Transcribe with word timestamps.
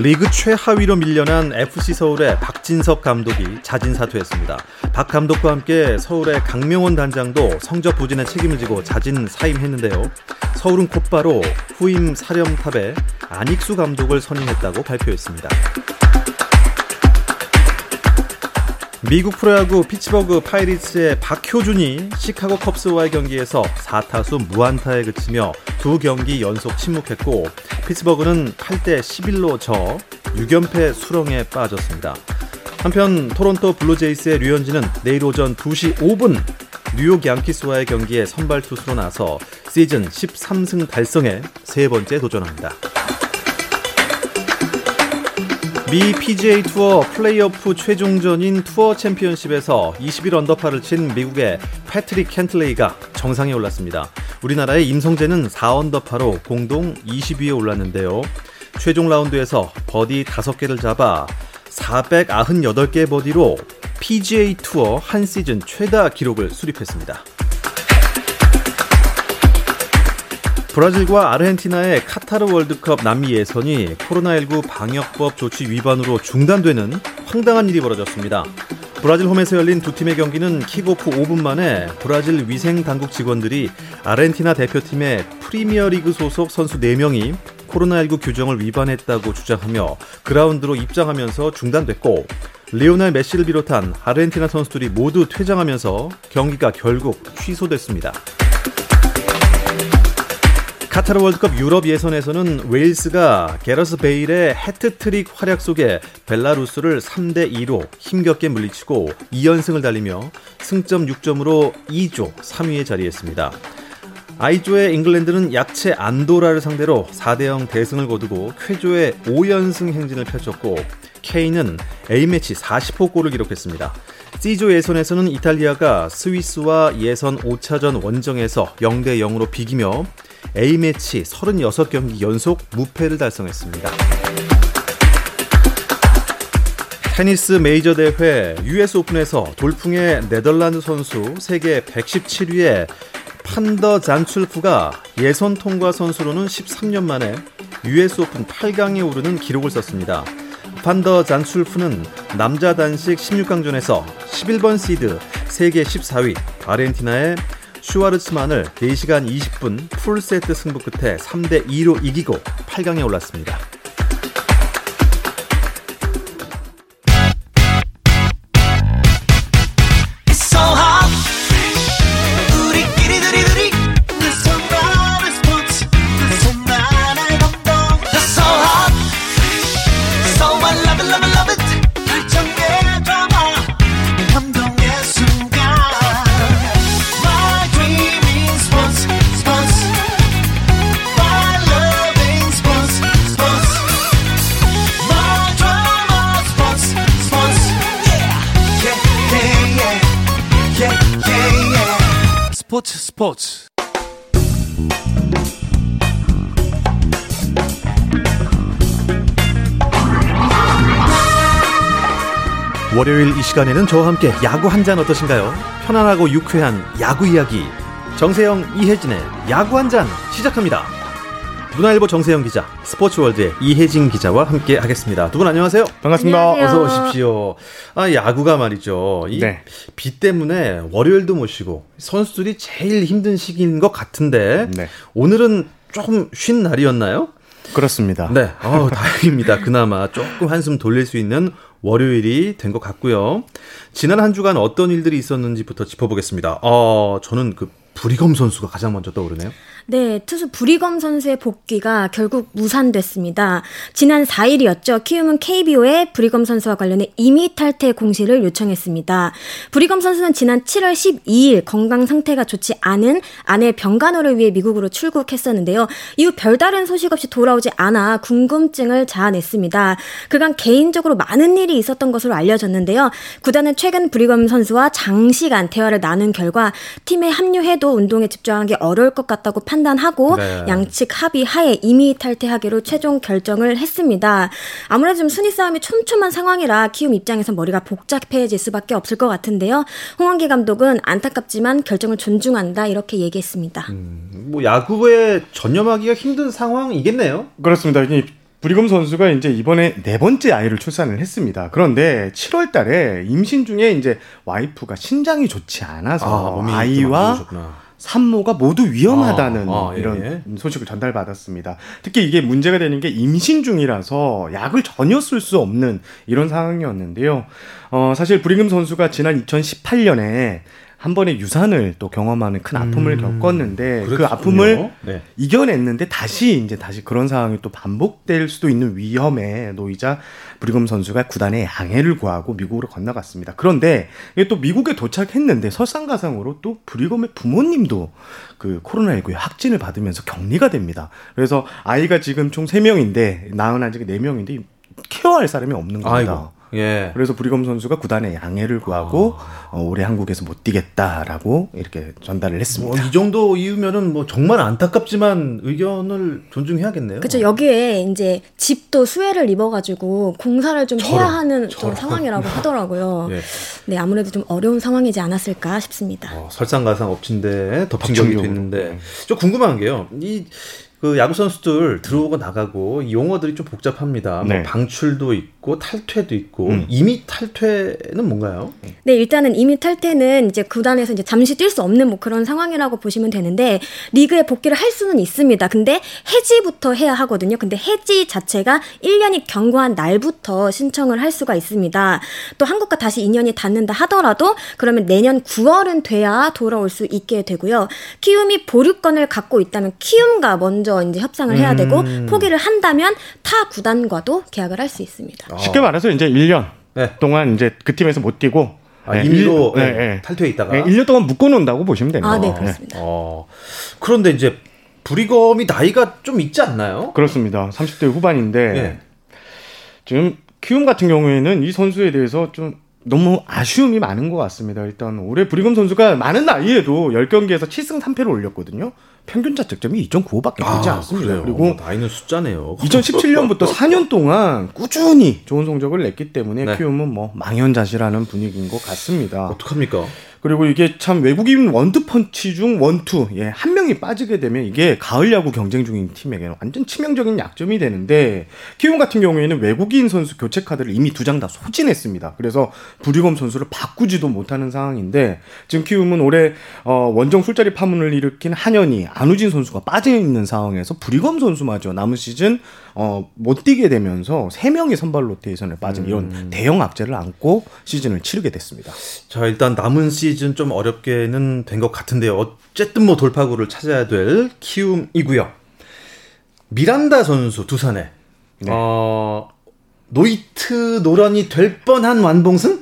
리그 0.00 0.30
최하위로 0.30 0.94
밀려난 0.94 1.52
FC 1.52 1.92
서울의 1.92 2.38
박진석 2.38 3.02
감독이 3.02 3.58
자진 3.62 3.94
사퇴했습니다. 3.94 4.56
박 4.92 5.08
감독과 5.08 5.50
함께 5.50 5.98
서울의 5.98 6.38
강명원 6.44 6.94
단장도 6.94 7.58
성적 7.60 7.96
부진에 7.96 8.22
책임을 8.22 8.58
지고 8.58 8.84
자진 8.84 9.26
사임했는데요. 9.26 10.08
서울은 10.54 10.86
곧바로 10.86 11.42
후임 11.74 12.14
사령탑에 12.14 12.94
안익수 13.28 13.74
감독을 13.74 14.20
선임했다고 14.20 14.84
발표했습니다. 14.84 15.48
미국 19.00 19.36
프로야구 19.36 19.84
피츠버그 19.84 20.40
파이리츠의 20.40 21.20
박효준이 21.20 22.10
시카고 22.18 22.58
컵스와의 22.58 23.12
경기에서 23.12 23.62
4타수 23.62 24.48
무안타에 24.48 25.04
그치며 25.04 25.52
두 25.78 26.00
경기 26.00 26.42
연속 26.42 26.76
침묵했고 26.76 27.46
피츠버그는 27.86 28.54
8대 28.54 28.98
11로 28.98 29.60
져 29.60 29.98
6연패 30.34 30.94
수렁에 30.94 31.44
빠졌습니다. 31.44 32.16
한편 32.78 33.28
토론토 33.28 33.74
블루제이스의 33.74 34.40
류현진은 34.40 34.82
내일 35.04 35.24
오전 35.24 35.54
2시 35.54 35.94
5분 35.94 36.36
뉴욕 36.96 37.24
양키스와의 37.24 37.84
경기에 37.86 38.26
선발 38.26 38.62
투수로 38.62 38.94
나서 38.94 39.38
시즌 39.70 40.08
13승 40.08 40.90
달성에 40.90 41.40
세 41.62 41.88
번째 41.88 42.18
도전합니다. 42.18 42.74
미 45.90 46.12
PGA 46.12 46.62
투어 46.62 47.00
플레이오프 47.00 47.74
최종전인 47.74 48.62
투어 48.62 48.94
챔피언십에서 48.94 49.94
21 49.98 50.34
언더파를 50.34 50.82
친 50.82 51.14
미국의 51.14 51.58
패트릭 51.88 52.28
캔틀레이가 52.28 52.94
정상에 53.14 53.54
올랐습니다. 53.54 54.10
우리나라의 54.42 54.86
임성재는 54.86 55.48
4 55.48 55.76
언더파로 55.76 56.40
공동 56.46 56.92
20위에 57.06 57.56
올랐는데요. 57.56 58.20
최종 58.78 59.08
라운드에서 59.08 59.72
버디 59.86 60.24
5개를 60.24 60.78
잡아 60.78 61.26
498개 61.70 63.08
버디로 63.08 63.56
PGA 63.98 64.56
투어 64.56 64.96
한 64.96 65.24
시즌 65.24 65.58
최다 65.58 66.10
기록을 66.10 66.50
수립했습니다. 66.50 67.24
브라질과 70.78 71.32
아르헨티나의 71.32 72.04
카타르 72.04 72.52
월드컵 72.52 73.00
남미 73.02 73.30
예선이 73.30 73.96
코로나19 73.96 74.64
방역법 74.68 75.36
조치 75.36 75.68
위반으로 75.68 76.20
중단되는 76.22 76.92
황당한 77.26 77.68
일이 77.68 77.80
벌어졌습니다. 77.80 78.44
브라질 79.02 79.26
홈에서 79.26 79.56
열린 79.56 79.80
두 79.80 79.92
팀의 79.92 80.14
경기는 80.14 80.60
킥오프 80.60 81.10
5분 81.10 81.42
만에 81.42 81.88
브라질 81.98 82.48
위생 82.48 82.84
당국 82.84 83.10
직원들이 83.10 83.70
아르헨티나 84.04 84.54
대표팀의 84.54 85.24
프리미어리그 85.40 86.12
소속 86.12 86.52
선수 86.52 86.78
4명이 86.78 87.34
코로나19 87.66 88.22
규정을 88.22 88.60
위반했다고 88.60 89.34
주장하며 89.34 89.96
그라운드로 90.22 90.76
입장하면서 90.76 91.50
중단됐고 91.50 92.24
리오넬 92.70 93.10
메시를 93.10 93.46
비롯한 93.46 93.94
아르헨티나 94.04 94.46
선수들이 94.46 94.90
모두 94.90 95.28
퇴장하면서 95.28 96.08
경기가 96.30 96.70
결국 96.70 97.20
취소됐습니다. 97.34 98.12
카타르 100.98 101.22
월드컵 101.22 101.56
유럽 101.60 101.86
예선에서는 101.86 102.70
웨일스가 102.70 103.60
개러스 103.62 103.96
베일의 103.96 104.52
해트트릭 104.56 105.28
활약 105.32 105.60
속에 105.60 106.00
벨라루스를 106.26 106.98
3대 106.98 107.52
2로 107.52 107.86
힘겹게 108.00 108.48
물리치고 108.48 109.08
2연승을 109.32 109.80
달리며 109.80 110.32
승점 110.58 111.06
6점으로 111.06 111.72
2조 111.86 112.34
3위에 112.34 112.84
자리했습니다. 112.84 113.52
아이조의 114.40 114.92
잉글랜드는 114.96 115.54
약체 115.54 115.92
안도라를 115.92 116.60
상대로 116.60 117.06
4대 117.12 117.44
0 117.44 117.68
대승을 117.68 118.08
거두고 118.08 118.54
쾌조의 118.66 119.12
5연승 119.24 119.92
행진을 119.92 120.24
펼쳤고 120.24 120.74
K는 121.22 121.76
A매치 122.10 122.54
40호 122.54 123.12
골을 123.12 123.30
기록했습니다. 123.30 123.94
C조 124.40 124.72
예선에서는 124.72 125.28
이탈리아가 125.28 126.08
스위스와 126.08 126.98
예선 126.98 127.38
5차전 127.38 128.02
원정에서 128.02 128.74
0대 128.80 129.20
0으로 129.20 129.48
비기며 129.48 130.04
A매치 130.56 131.22
36경기 131.22 132.20
연속 132.20 132.60
무패를 132.70 133.18
달성했습니다. 133.18 133.90
테니스 137.16 137.52
메이저 137.54 137.94
대회 137.94 138.54
US 138.62 138.98
오픈에서 138.98 139.52
돌풍의 139.56 140.28
네덜란드 140.28 140.80
선수 140.80 141.34
세계 141.40 141.80
117위의 141.80 142.86
판더 143.42 144.00
잔출프가 144.00 145.02
예선 145.20 145.54
통과 145.54 145.90
선수로는 145.90 146.46
13년 146.46 147.02
만에 147.02 147.34
US 147.84 148.20
오픈 148.20 148.44
8강에 148.44 149.04
오르는 149.04 149.40
기록을 149.40 149.70
썼습니다. 149.70 150.24
판더 150.84 151.24
잔출프는 151.24 152.04
남자 152.36 152.76
단식 152.76 153.18
16강전에서 153.18 154.04
11번 154.30 154.78
시드 154.78 155.18
세계 155.48 155.82
14위 155.82 156.36
아르헨티나의 156.66 157.34
슈와르츠만을 157.80 158.64
4시간 158.64 159.28
20분 159.28 159.88
풀세트 159.90 160.54
승부 160.54 160.78
끝에 160.78 161.16
3대 161.16 161.66
2로 161.66 162.02
이기고 162.04 162.34
8강에 162.34 163.04
올랐습니다. 163.04 163.58
시간에는 213.58 213.86
저와 213.88 214.06
함께 214.06 214.28
야구 214.44 214.68
한 214.68 214.84
잔 214.84 214.98
어떠신가요? 215.00 215.52
편안하고 215.84 216.30
유쾌한 216.30 216.80
야구 217.00 217.26
이야기 217.26 217.64
정세영 218.16 218.64
이혜진의 218.76 219.18
야구 219.50 219.76
한 219.76 219.88
잔 219.90 220.06
시작합니다. 220.32 220.84
문화일보 221.76 222.06
정세영 222.06 222.44
기자, 222.44 222.64
스포츠월드의 222.84 223.52
이혜진 223.60 224.10
기자와 224.10 224.44
함께 224.44 224.78
하겠습니다. 224.78 225.30
두 225.32 225.38
분 225.38 225.46
안녕하세요. 225.48 225.84
반갑습니다. 226.02 226.52
어서 226.52 226.82
오십시오. 226.82 227.56
아, 227.96 228.12
야구가 228.12 228.56
말이죠. 228.58 229.26
이 229.28 229.40
네. 229.40 229.62
비 229.96 230.20
때문에 230.20 230.82
월요일도 230.92 231.34
못 231.34 231.48
쉬고 231.48 231.84
선수들이 231.98 232.58
제일 232.58 233.04
힘든 233.04 233.36
시기인 233.36 233.80
것 233.80 233.90
같은데 233.92 234.68
네. 234.72 234.88
오늘은 235.14 235.68
조금 235.92 236.28
쉰 236.32 236.62
날이었나요? 236.62 237.28
그렇습니다. 237.74 238.30
네. 238.32 238.50
어, 238.62 238.88
다행입니다. 238.90 239.58
그나마 239.58 240.10
조금 240.10 240.48
한숨 240.48 240.78
돌릴 240.78 241.04
수 241.04 241.18
있는 241.18 241.50
월요일이 241.82 242.56
된 242.58 242.72
것 242.72 242.80
같고요. 242.80 243.44
지난 243.92 244.20
한 244.20 244.32
주간 244.34 244.56
어떤 244.56 244.90
일들이 244.90 245.18
있었는지부터 245.18 245.84
짚어보겠습니다. 245.84 246.58
어, 246.62 247.20
저는 247.22 247.54
그 247.56 247.70
브리검 247.94 248.34
선수가 248.34 248.68
가장 248.68 248.92
먼저 248.92 249.12
떠오르네요. 249.12 249.50
네, 249.90 250.18
투수 250.26 250.50
브리검 250.50 251.00
선수의 251.00 251.38
복귀가 251.38 252.08
결국 252.12 252.50
무산됐습니다. 252.52 253.62
지난 253.94 254.24
4일이었죠. 254.24 255.02
키움은 255.02 255.38
KBO에 255.38 256.12
브리검 256.12 256.44
선수와 256.44 256.74
관련해 256.74 257.12
임의 257.16 257.54
탈퇴 257.54 257.92
공시를 257.92 258.44
요청했습니다. 258.44 259.32
브리검 259.70 260.02
선수는 260.02 260.34
지난 260.34 260.60
7월 260.64 260.92
12일 260.92 261.64
건강 261.64 262.04
상태가 262.04 262.44
좋지 262.44 262.74
않은 262.82 263.22
아내 263.44 263.72
병간호를 263.72 264.36
위해 264.36 264.50
미국으로 264.50 264.90
출국했었는데요. 264.90 265.86
이후 266.18 266.32
별다른 266.36 266.84
소식 266.84 267.14
없이 267.14 267.30
돌아오지 267.30 267.70
않아 267.76 268.18
궁금증을 268.18 269.06
자아냈습니다. 269.06 269.96
그간 270.28 270.54
개인적으로 270.56 271.16
많은 271.16 271.56
일이 271.56 271.78
있었던 271.78 272.12
것으로 272.12 272.34
알려졌는데요. 272.34 273.10
구단은 273.40 273.74
최근 273.76 274.10
브리검 274.10 274.48
선수와 274.48 274.90
장시간 274.90 275.70
대화를 275.70 276.02
나눈 276.02 276.32
결과 276.32 276.74
팀에 277.06 277.30
합류해도 277.30 277.94
운동에 277.94 278.26
집중하기 278.26 278.74
어려울 278.80 279.12
것 279.12 279.26
같다고 279.26 279.60
판 279.60 279.77
판단하고 279.78 280.36
네. 280.36 280.64
양측 280.68 281.22
합의 281.22 281.44
하에 281.44 281.78
임의 281.82 282.16
탈퇴하기로 282.18 282.82
최종 282.82 283.20
결정을 283.20 283.76
했습니다. 283.76 284.50
아무래도 284.88 285.18
좀 285.20 285.28
순위 285.28 285.50
싸움이 285.50 285.80
촘촘한 285.80 286.30
상황이라 286.30 286.88
키움 286.88 287.14
입장에서 287.14 287.52
머리가 287.52 287.80
복잡해질 287.80 288.58
수밖에 288.58 288.94
없을 288.94 289.16
것 289.16 289.28
같은데요. 289.28 289.84
홍원기 290.18 290.48
감독은 290.48 291.00
안타깝지만 291.02 291.84
결정을 291.84 292.16
존중한다 292.16 292.86
이렇게 292.86 293.18
얘기했습니다. 293.18 293.86
음, 293.90 294.48
뭐 294.50 294.64
야구에 294.64 295.42
전념하기가 295.52 296.14
힘든 296.14 296.50
상황이겠네요. 296.50 297.46
그렇습니다. 297.62 298.02
브리검 298.60 298.88
선수가 298.88 299.30
이제 299.30 299.50
이번에 299.50 299.94
네 300.02 300.18
번째 300.18 300.50
아이를 300.50 300.78
출산을 300.78 301.20
했습니다. 301.20 301.70
그런데 301.70 302.32
7월 302.34 302.72
달에 302.72 303.24
임신 303.28 303.64
중에 303.64 303.92
이제 303.92 304.18
와이프가 304.46 304.96
신장이 304.96 305.46
좋지 305.46 305.84
않아서 305.84 306.64
아, 306.66 306.82
이와 306.82 307.46
산모가 307.98 308.54
모두 308.54 308.90
위험하다는 308.90 309.68
아, 309.68 309.72
아, 309.72 309.92
예, 309.94 309.98
이런 309.98 310.24
예. 310.24 310.42
소식을 310.56 310.86
전달받았습니다. 310.86 311.76
특히 312.02 312.24
이게 312.24 312.40
문제가 312.40 312.78
되는 312.78 313.00
게 313.00 313.08
임신 313.08 313.62
중이라서 313.62 314.50
약을 314.52 314.82
전혀 314.84 315.20
쓸 315.20 315.40
수 315.40 315.58
없는 315.58 316.00
이런 316.26 316.48
상황이었는데요. 316.48 317.44
어, 317.90 318.12
사실 318.16 318.40
브리금 318.40 318.68
선수가 318.68 319.10
지난 319.10 319.44
2018년에 319.44 320.60
한 320.98 321.14
번의 321.14 321.38
유산을 321.38 321.94
또 322.00 322.08
경험하는 322.10 322.60
큰 322.64 322.76
아픔을 322.76 323.12
음, 323.22 323.38
겪었는데 323.38 324.00
그 324.00 324.16
그렇군요. 324.16 324.16
그 324.16 324.24
아픔을 324.26 324.90
네. 325.02 325.22
이겨냈는데 325.36 326.08
다시 326.08 326.58
이제 326.58 326.74
다시 326.74 327.04
그런 327.04 327.28
상황이 327.28 327.58
또 327.62 327.70
반복될 327.70 328.48
수도 328.48 328.68
있는 328.68 328.96
위험에 328.96 329.70
놓이자 329.72 330.18
브리검 330.58 330.88
선수가 330.88 331.28
구단에 331.28 331.64
양해를 331.64 332.16
구하고 332.16 332.54
미국으로 332.54 332.88
건너갔습니다. 332.88 333.54
그런데 333.56 334.08
또 334.48 334.56
미국에 334.56 334.96
도착했는데 334.96 335.70
설상가상으로 335.70 336.58
또 336.62 336.78
브리검의 336.84 337.30
부모님도 337.32 338.10
그 338.58 338.80
코로나19에 338.82 339.34
확진을 339.36 339.78
받으면서 339.78 340.24
격리가 340.24 340.70
됩니다. 340.70 341.10
그래서 341.36 341.64
아이가 341.84 342.18
지금 342.20 342.50
총 342.50 342.64
3명인데 342.64 343.54
낳은 343.54 343.84
아직 343.84 344.04
4명인데 344.04 344.64
케어할 345.08 345.46
사람이 345.46 345.72
없는 345.74 346.02
겁니다. 346.02 346.32
아이고. 346.32 346.57
예. 346.74 347.10
그래서 347.14 347.34
브리검 347.34 347.64
선수가 347.64 347.98
구단에 347.98 348.34
양해를 348.34 348.80
구하고 348.80 349.34
아. 349.38 349.68
어, 349.70 349.82
올해 349.82 350.04
한국에서 350.04 350.44
못 350.44 350.64
뛰겠다라고 350.64 351.70
이렇게 351.74 352.12
전달을 352.22 352.60
했습니다. 352.60 352.96
뭐, 352.96 353.06
이 353.06 353.12
정도 353.12 353.56
이유면은 353.56 354.12
뭐 354.12 354.26
정말 354.26 354.60
안타깝지만 354.60 355.60
의견을 355.62 356.44
존중해야겠네요. 356.50 357.20
그렇죠. 357.20 357.40
여기에 357.40 358.02
이제 358.02 358.40
집도 358.56 359.04
수해를 359.04 359.50
입어가지고 359.50 360.34
공사를 360.38 360.86
좀 360.86 360.98
저런, 360.98 361.20
해야 361.20 361.26
하는 361.26 361.68
좀 361.68 361.94
상황이라고 361.94 362.48
하더라고요. 362.48 363.28
예. 363.32 363.40
네, 363.86 363.98
아무래도 363.98 364.30
좀 364.30 364.44
어려운 364.48 364.80
상황이지 364.80 365.20
않았을까 365.20 365.80
싶습니다. 365.80 366.30
어, 366.34 366.48
설상가상 366.50 367.10
엎친데 367.10 367.86
덮친 367.88 368.14
격이 368.14 368.36
됐는데 368.36 368.78
네. 368.78 368.98
좀 369.26 369.36
궁금한 369.36 369.78
게요. 369.78 370.08
이 370.20 370.44
그 371.00 371.16
야구 371.16 371.32
선수들 371.32 372.02
들어오고 372.02 372.38
나가고 372.38 373.10
용어들이 373.10 373.54
좀 373.54 373.64
복잡합니다. 373.64 374.38
뭐 374.38 374.44
네. 374.48 374.54
뭐 374.56 374.62
방출도 374.64 375.32
있고 375.32 375.78
탈퇴도 375.78 376.34
있고 376.34 376.68
음. 376.68 376.86
이미 376.88 377.22
탈퇴는 377.24 378.28
뭔가요? 378.28 378.72
네, 379.04 379.14
일단은 379.14 379.54
이미 379.54 379.78
탈퇴는 379.78 380.48
이제 380.48 380.64
구단에서 380.64 381.12
이제 381.12 381.22
잠시 381.22 381.56
뛸 381.56 381.70
수 381.70 381.82
없는 381.82 382.08
뭐 382.08 382.18
그런 382.18 382.44
상황이라고 382.44 382.96
보시면 382.96 383.30
되는데 383.30 383.80
리그에 384.12 384.44
복귀를 384.44 384.76
할 384.76 384.90
수는 384.90 385.20
있습니다. 385.20 385.68
근데 385.68 386.00
해지부터 386.32 386.94
해야 386.94 387.14
하거든요. 387.14 387.56
근데 387.58 387.76
해지 387.76 388.26
자체가 388.26 388.82
1년이 389.04 389.44
경과한 389.46 389.94
날부터 389.94 390.72
신청을 390.72 391.22
할 391.22 391.30
수가 391.30 391.54
있습니다. 391.54 392.20
또 392.58 392.64
한국과 392.64 392.96
다시 392.96 393.22
인연이 393.22 393.54
닿는다 393.54 393.94
하더라도 393.94 394.56
그러면 394.76 395.06
내년 395.06 395.42
9월은 395.42 396.02
돼야 396.02 396.50
돌아올 396.54 396.90
수 396.90 397.06
있게 397.08 397.42
되고요. 397.42 397.86
키움이 398.20 398.66
보류권을 398.66 399.28
갖고 399.28 399.60
있다면 399.60 399.92
키움과 400.00 400.56
먼저 400.56 400.87
먼저 400.88 401.02
이제 401.08 401.20
협상을 401.20 401.56
해야 401.56 401.76
되고 401.76 402.00
음. 402.00 402.26
포기를 402.28 402.56
한다면 402.56 403.14
타 403.42 403.68
구단과도 403.68 404.44
계약을 404.50 404.80
할 404.80 404.88
수 404.88 405.02
있습니다. 405.02 405.54
어. 405.54 405.58
쉽게 405.58 405.80
말해서 405.80 406.08
이제 406.08 406.26
1년 406.26 406.70
네. 406.94 407.10
동안 407.20 407.54
이제 407.54 407.74
그 407.84 407.94
팀에서 407.94 408.20
못 408.20 408.38
뛰고 408.38 408.70
아, 409.04 409.14
네, 409.14 409.24
임의로 409.24 409.74
네, 409.76 409.92
네, 409.92 410.22
탈퇴해 410.22 410.48
있다가 410.52 410.72
네, 410.72 410.82
1년 410.84 411.06
동안 411.06 411.26
묶어놓는다고 411.26 411.84
보시면 411.84 412.12
됩니다. 412.12 412.30
아, 412.32 412.38
네, 412.38 412.54
그렇습니다. 412.54 412.98
어. 413.00 413.46
그런데 413.98 414.30
이제 414.30 414.56
브리검이 415.04 415.66
나이가 415.66 416.16
좀 416.22 416.40
있지 416.40 416.62
않나요? 416.62 417.12
그렇습니다. 417.12 417.68
30대 417.68 418.10
후반인데 418.10 418.72
네. 418.72 418.98
지금 420.06 420.38
키움 420.62 420.86
같은 420.86 421.08
경우에는 421.08 421.62
이 421.62 421.70
선수에 421.70 422.10
대해서 422.10 422.50
좀 422.52 422.76
너무 423.04 423.42
아쉬움이 423.46 423.98
많은 423.98 424.30
것 424.30 424.38
같습니다. 424.38 424.84
일단 424.86 425.18
올해 425.18 425.48
브리검 425.48 425.74
선수가 425.74 426.16
많은 426.16 426.46
나이에도 426.46 427.10
10경기에서 427.10 427.68
7승 427.68 428.00
3패를 428.00 428.28
올렸거든요. 428.28 428.92
평균자 429.28 429.64
득점이 429.64 430.08
2.95밖에 430.08 430.56
되지 430.56 430.88
아, 430.88 430.94
않습니다. 430.94 431.28
그래요. 431.28 431.42
그리고 431.44 431.76
나이는 431.78 432.08
숫자네요. 432.08 432.76
2017년부터 432.80 433.66
4년 433.66 434.08
동안 434.10 434.72
꾸준히 434.72 435.42
좋은 435.44 435.66
성적을 435.66 436.02
냈기 436.02 436.32
때문에 436.32 436.64
네. 436.64 436.76
키움은 436.76 437.12
뭐 437.12 437.30
망연자실하는 437.34 438.24
분위기인 438.24 438.68
것 438.68 438.82
같습니다. 438.82 439.48
어떡합니까? 439.48 440.04
그리고 440.40 440.66
이게 440.66 440.96
참 440.98 441.22
외국인 441.22 441.68
원투펀치 441.68 442.54
중 442.54 442.80
원투, 442.80 443.28
예, 443.34 443.48
한 443.48 443.74
명이 443.74 443.94
빠지게 443.94 444.38
되면 444.40 444.64
이게 444.64 444.96
가을 444.98 445.32
야구 445.32 445.50
경쟁 445.52 445.84
중인 445.84 446.10
팀에게는 446.14 446.54
완전 446.60 446.86
치명적인 446.86 447.38
약점이 447.38 447.78
되는데, 447.78 448.46
키움 448.78 448.98
같은 448.98 449.20
경우에는 449.20 449.60
외국인 449.60 450.08
선수 450.08 450.36
교체 450.36 450.62
카드를 450.64 450.92
이미 450.94 451.10
두 451.12 451.24
장 451.24 451.40
다 451.40 451.48
소진했습니다. 451.48 452.34
그래서 452.36 452.72
부리검 453.02 453.36
선수를 453.36 453.66
바꾸지도 453.70 454.28
못하는 454.28 454.70
상황인데, 454.70 455.40
지금 455.66 455.84
키움은 455.84 456.20
올해, 456.20 456.52
어, 456.84 457.12
원정 457.14 457.42
술자리 457.42 457.74
파문을 457.74 458.14
일으킨 458.14 458.52
한현희, 458.52 459.08
안우진 459.12 459.50
선수가 459.50 459.80
빠져 459.80 460.14
있는 460.16 460.46
상황에서 460.46 460.94
부리검 460.98 461.38
선수마저 461.40 461.92
남은 461.92 462.16
시즌 462.16 462.60
어, 463.00 463.30
못 463.34 463.62
뛰게 463.62 463.88
되면서 463.88 464.48
세 464.50 464.70
명이 464.70 464.96
선발 464.96 465.30
로테이션에 465.30 465.76
빠진 465.76 466.02
음. 466.02 466.08
이런 466.08 466.50
대형 466.50 466.82
악재를 466.82 467.14
안고 467.14 467.64
시즌을 467.84 468.22
치르게 468.22 468.50
됐습니다. 468.50 468.92
자, 469.28 469.46
일단 469.46 469.76
남은 469.76 470.10
시즌 470.10 470.56
좀 470.56 470.72
어렵게는 470.72 471.62
된 471.64 471.78
것 471.78 471.92
같은데요. 471.92 472.36
어쨌든 472.36 473.06
뭐 473.06 473.16
돌파구를 473.16 473.68
찾아야 473.68 474.08
될 474.08 474.50
키움이고요. 474.58 475.48
미란다 476.70 477.22
선수 477.22 477.68
두산에 477.68 478.10
네. 478.58 478.70
어, 478.72 479.48
노히트 480.08 480.98
노런이 481.04 481.48
될 481.48 481.80
뻔한 481.82 482.18
완봉승? 482.18 482.77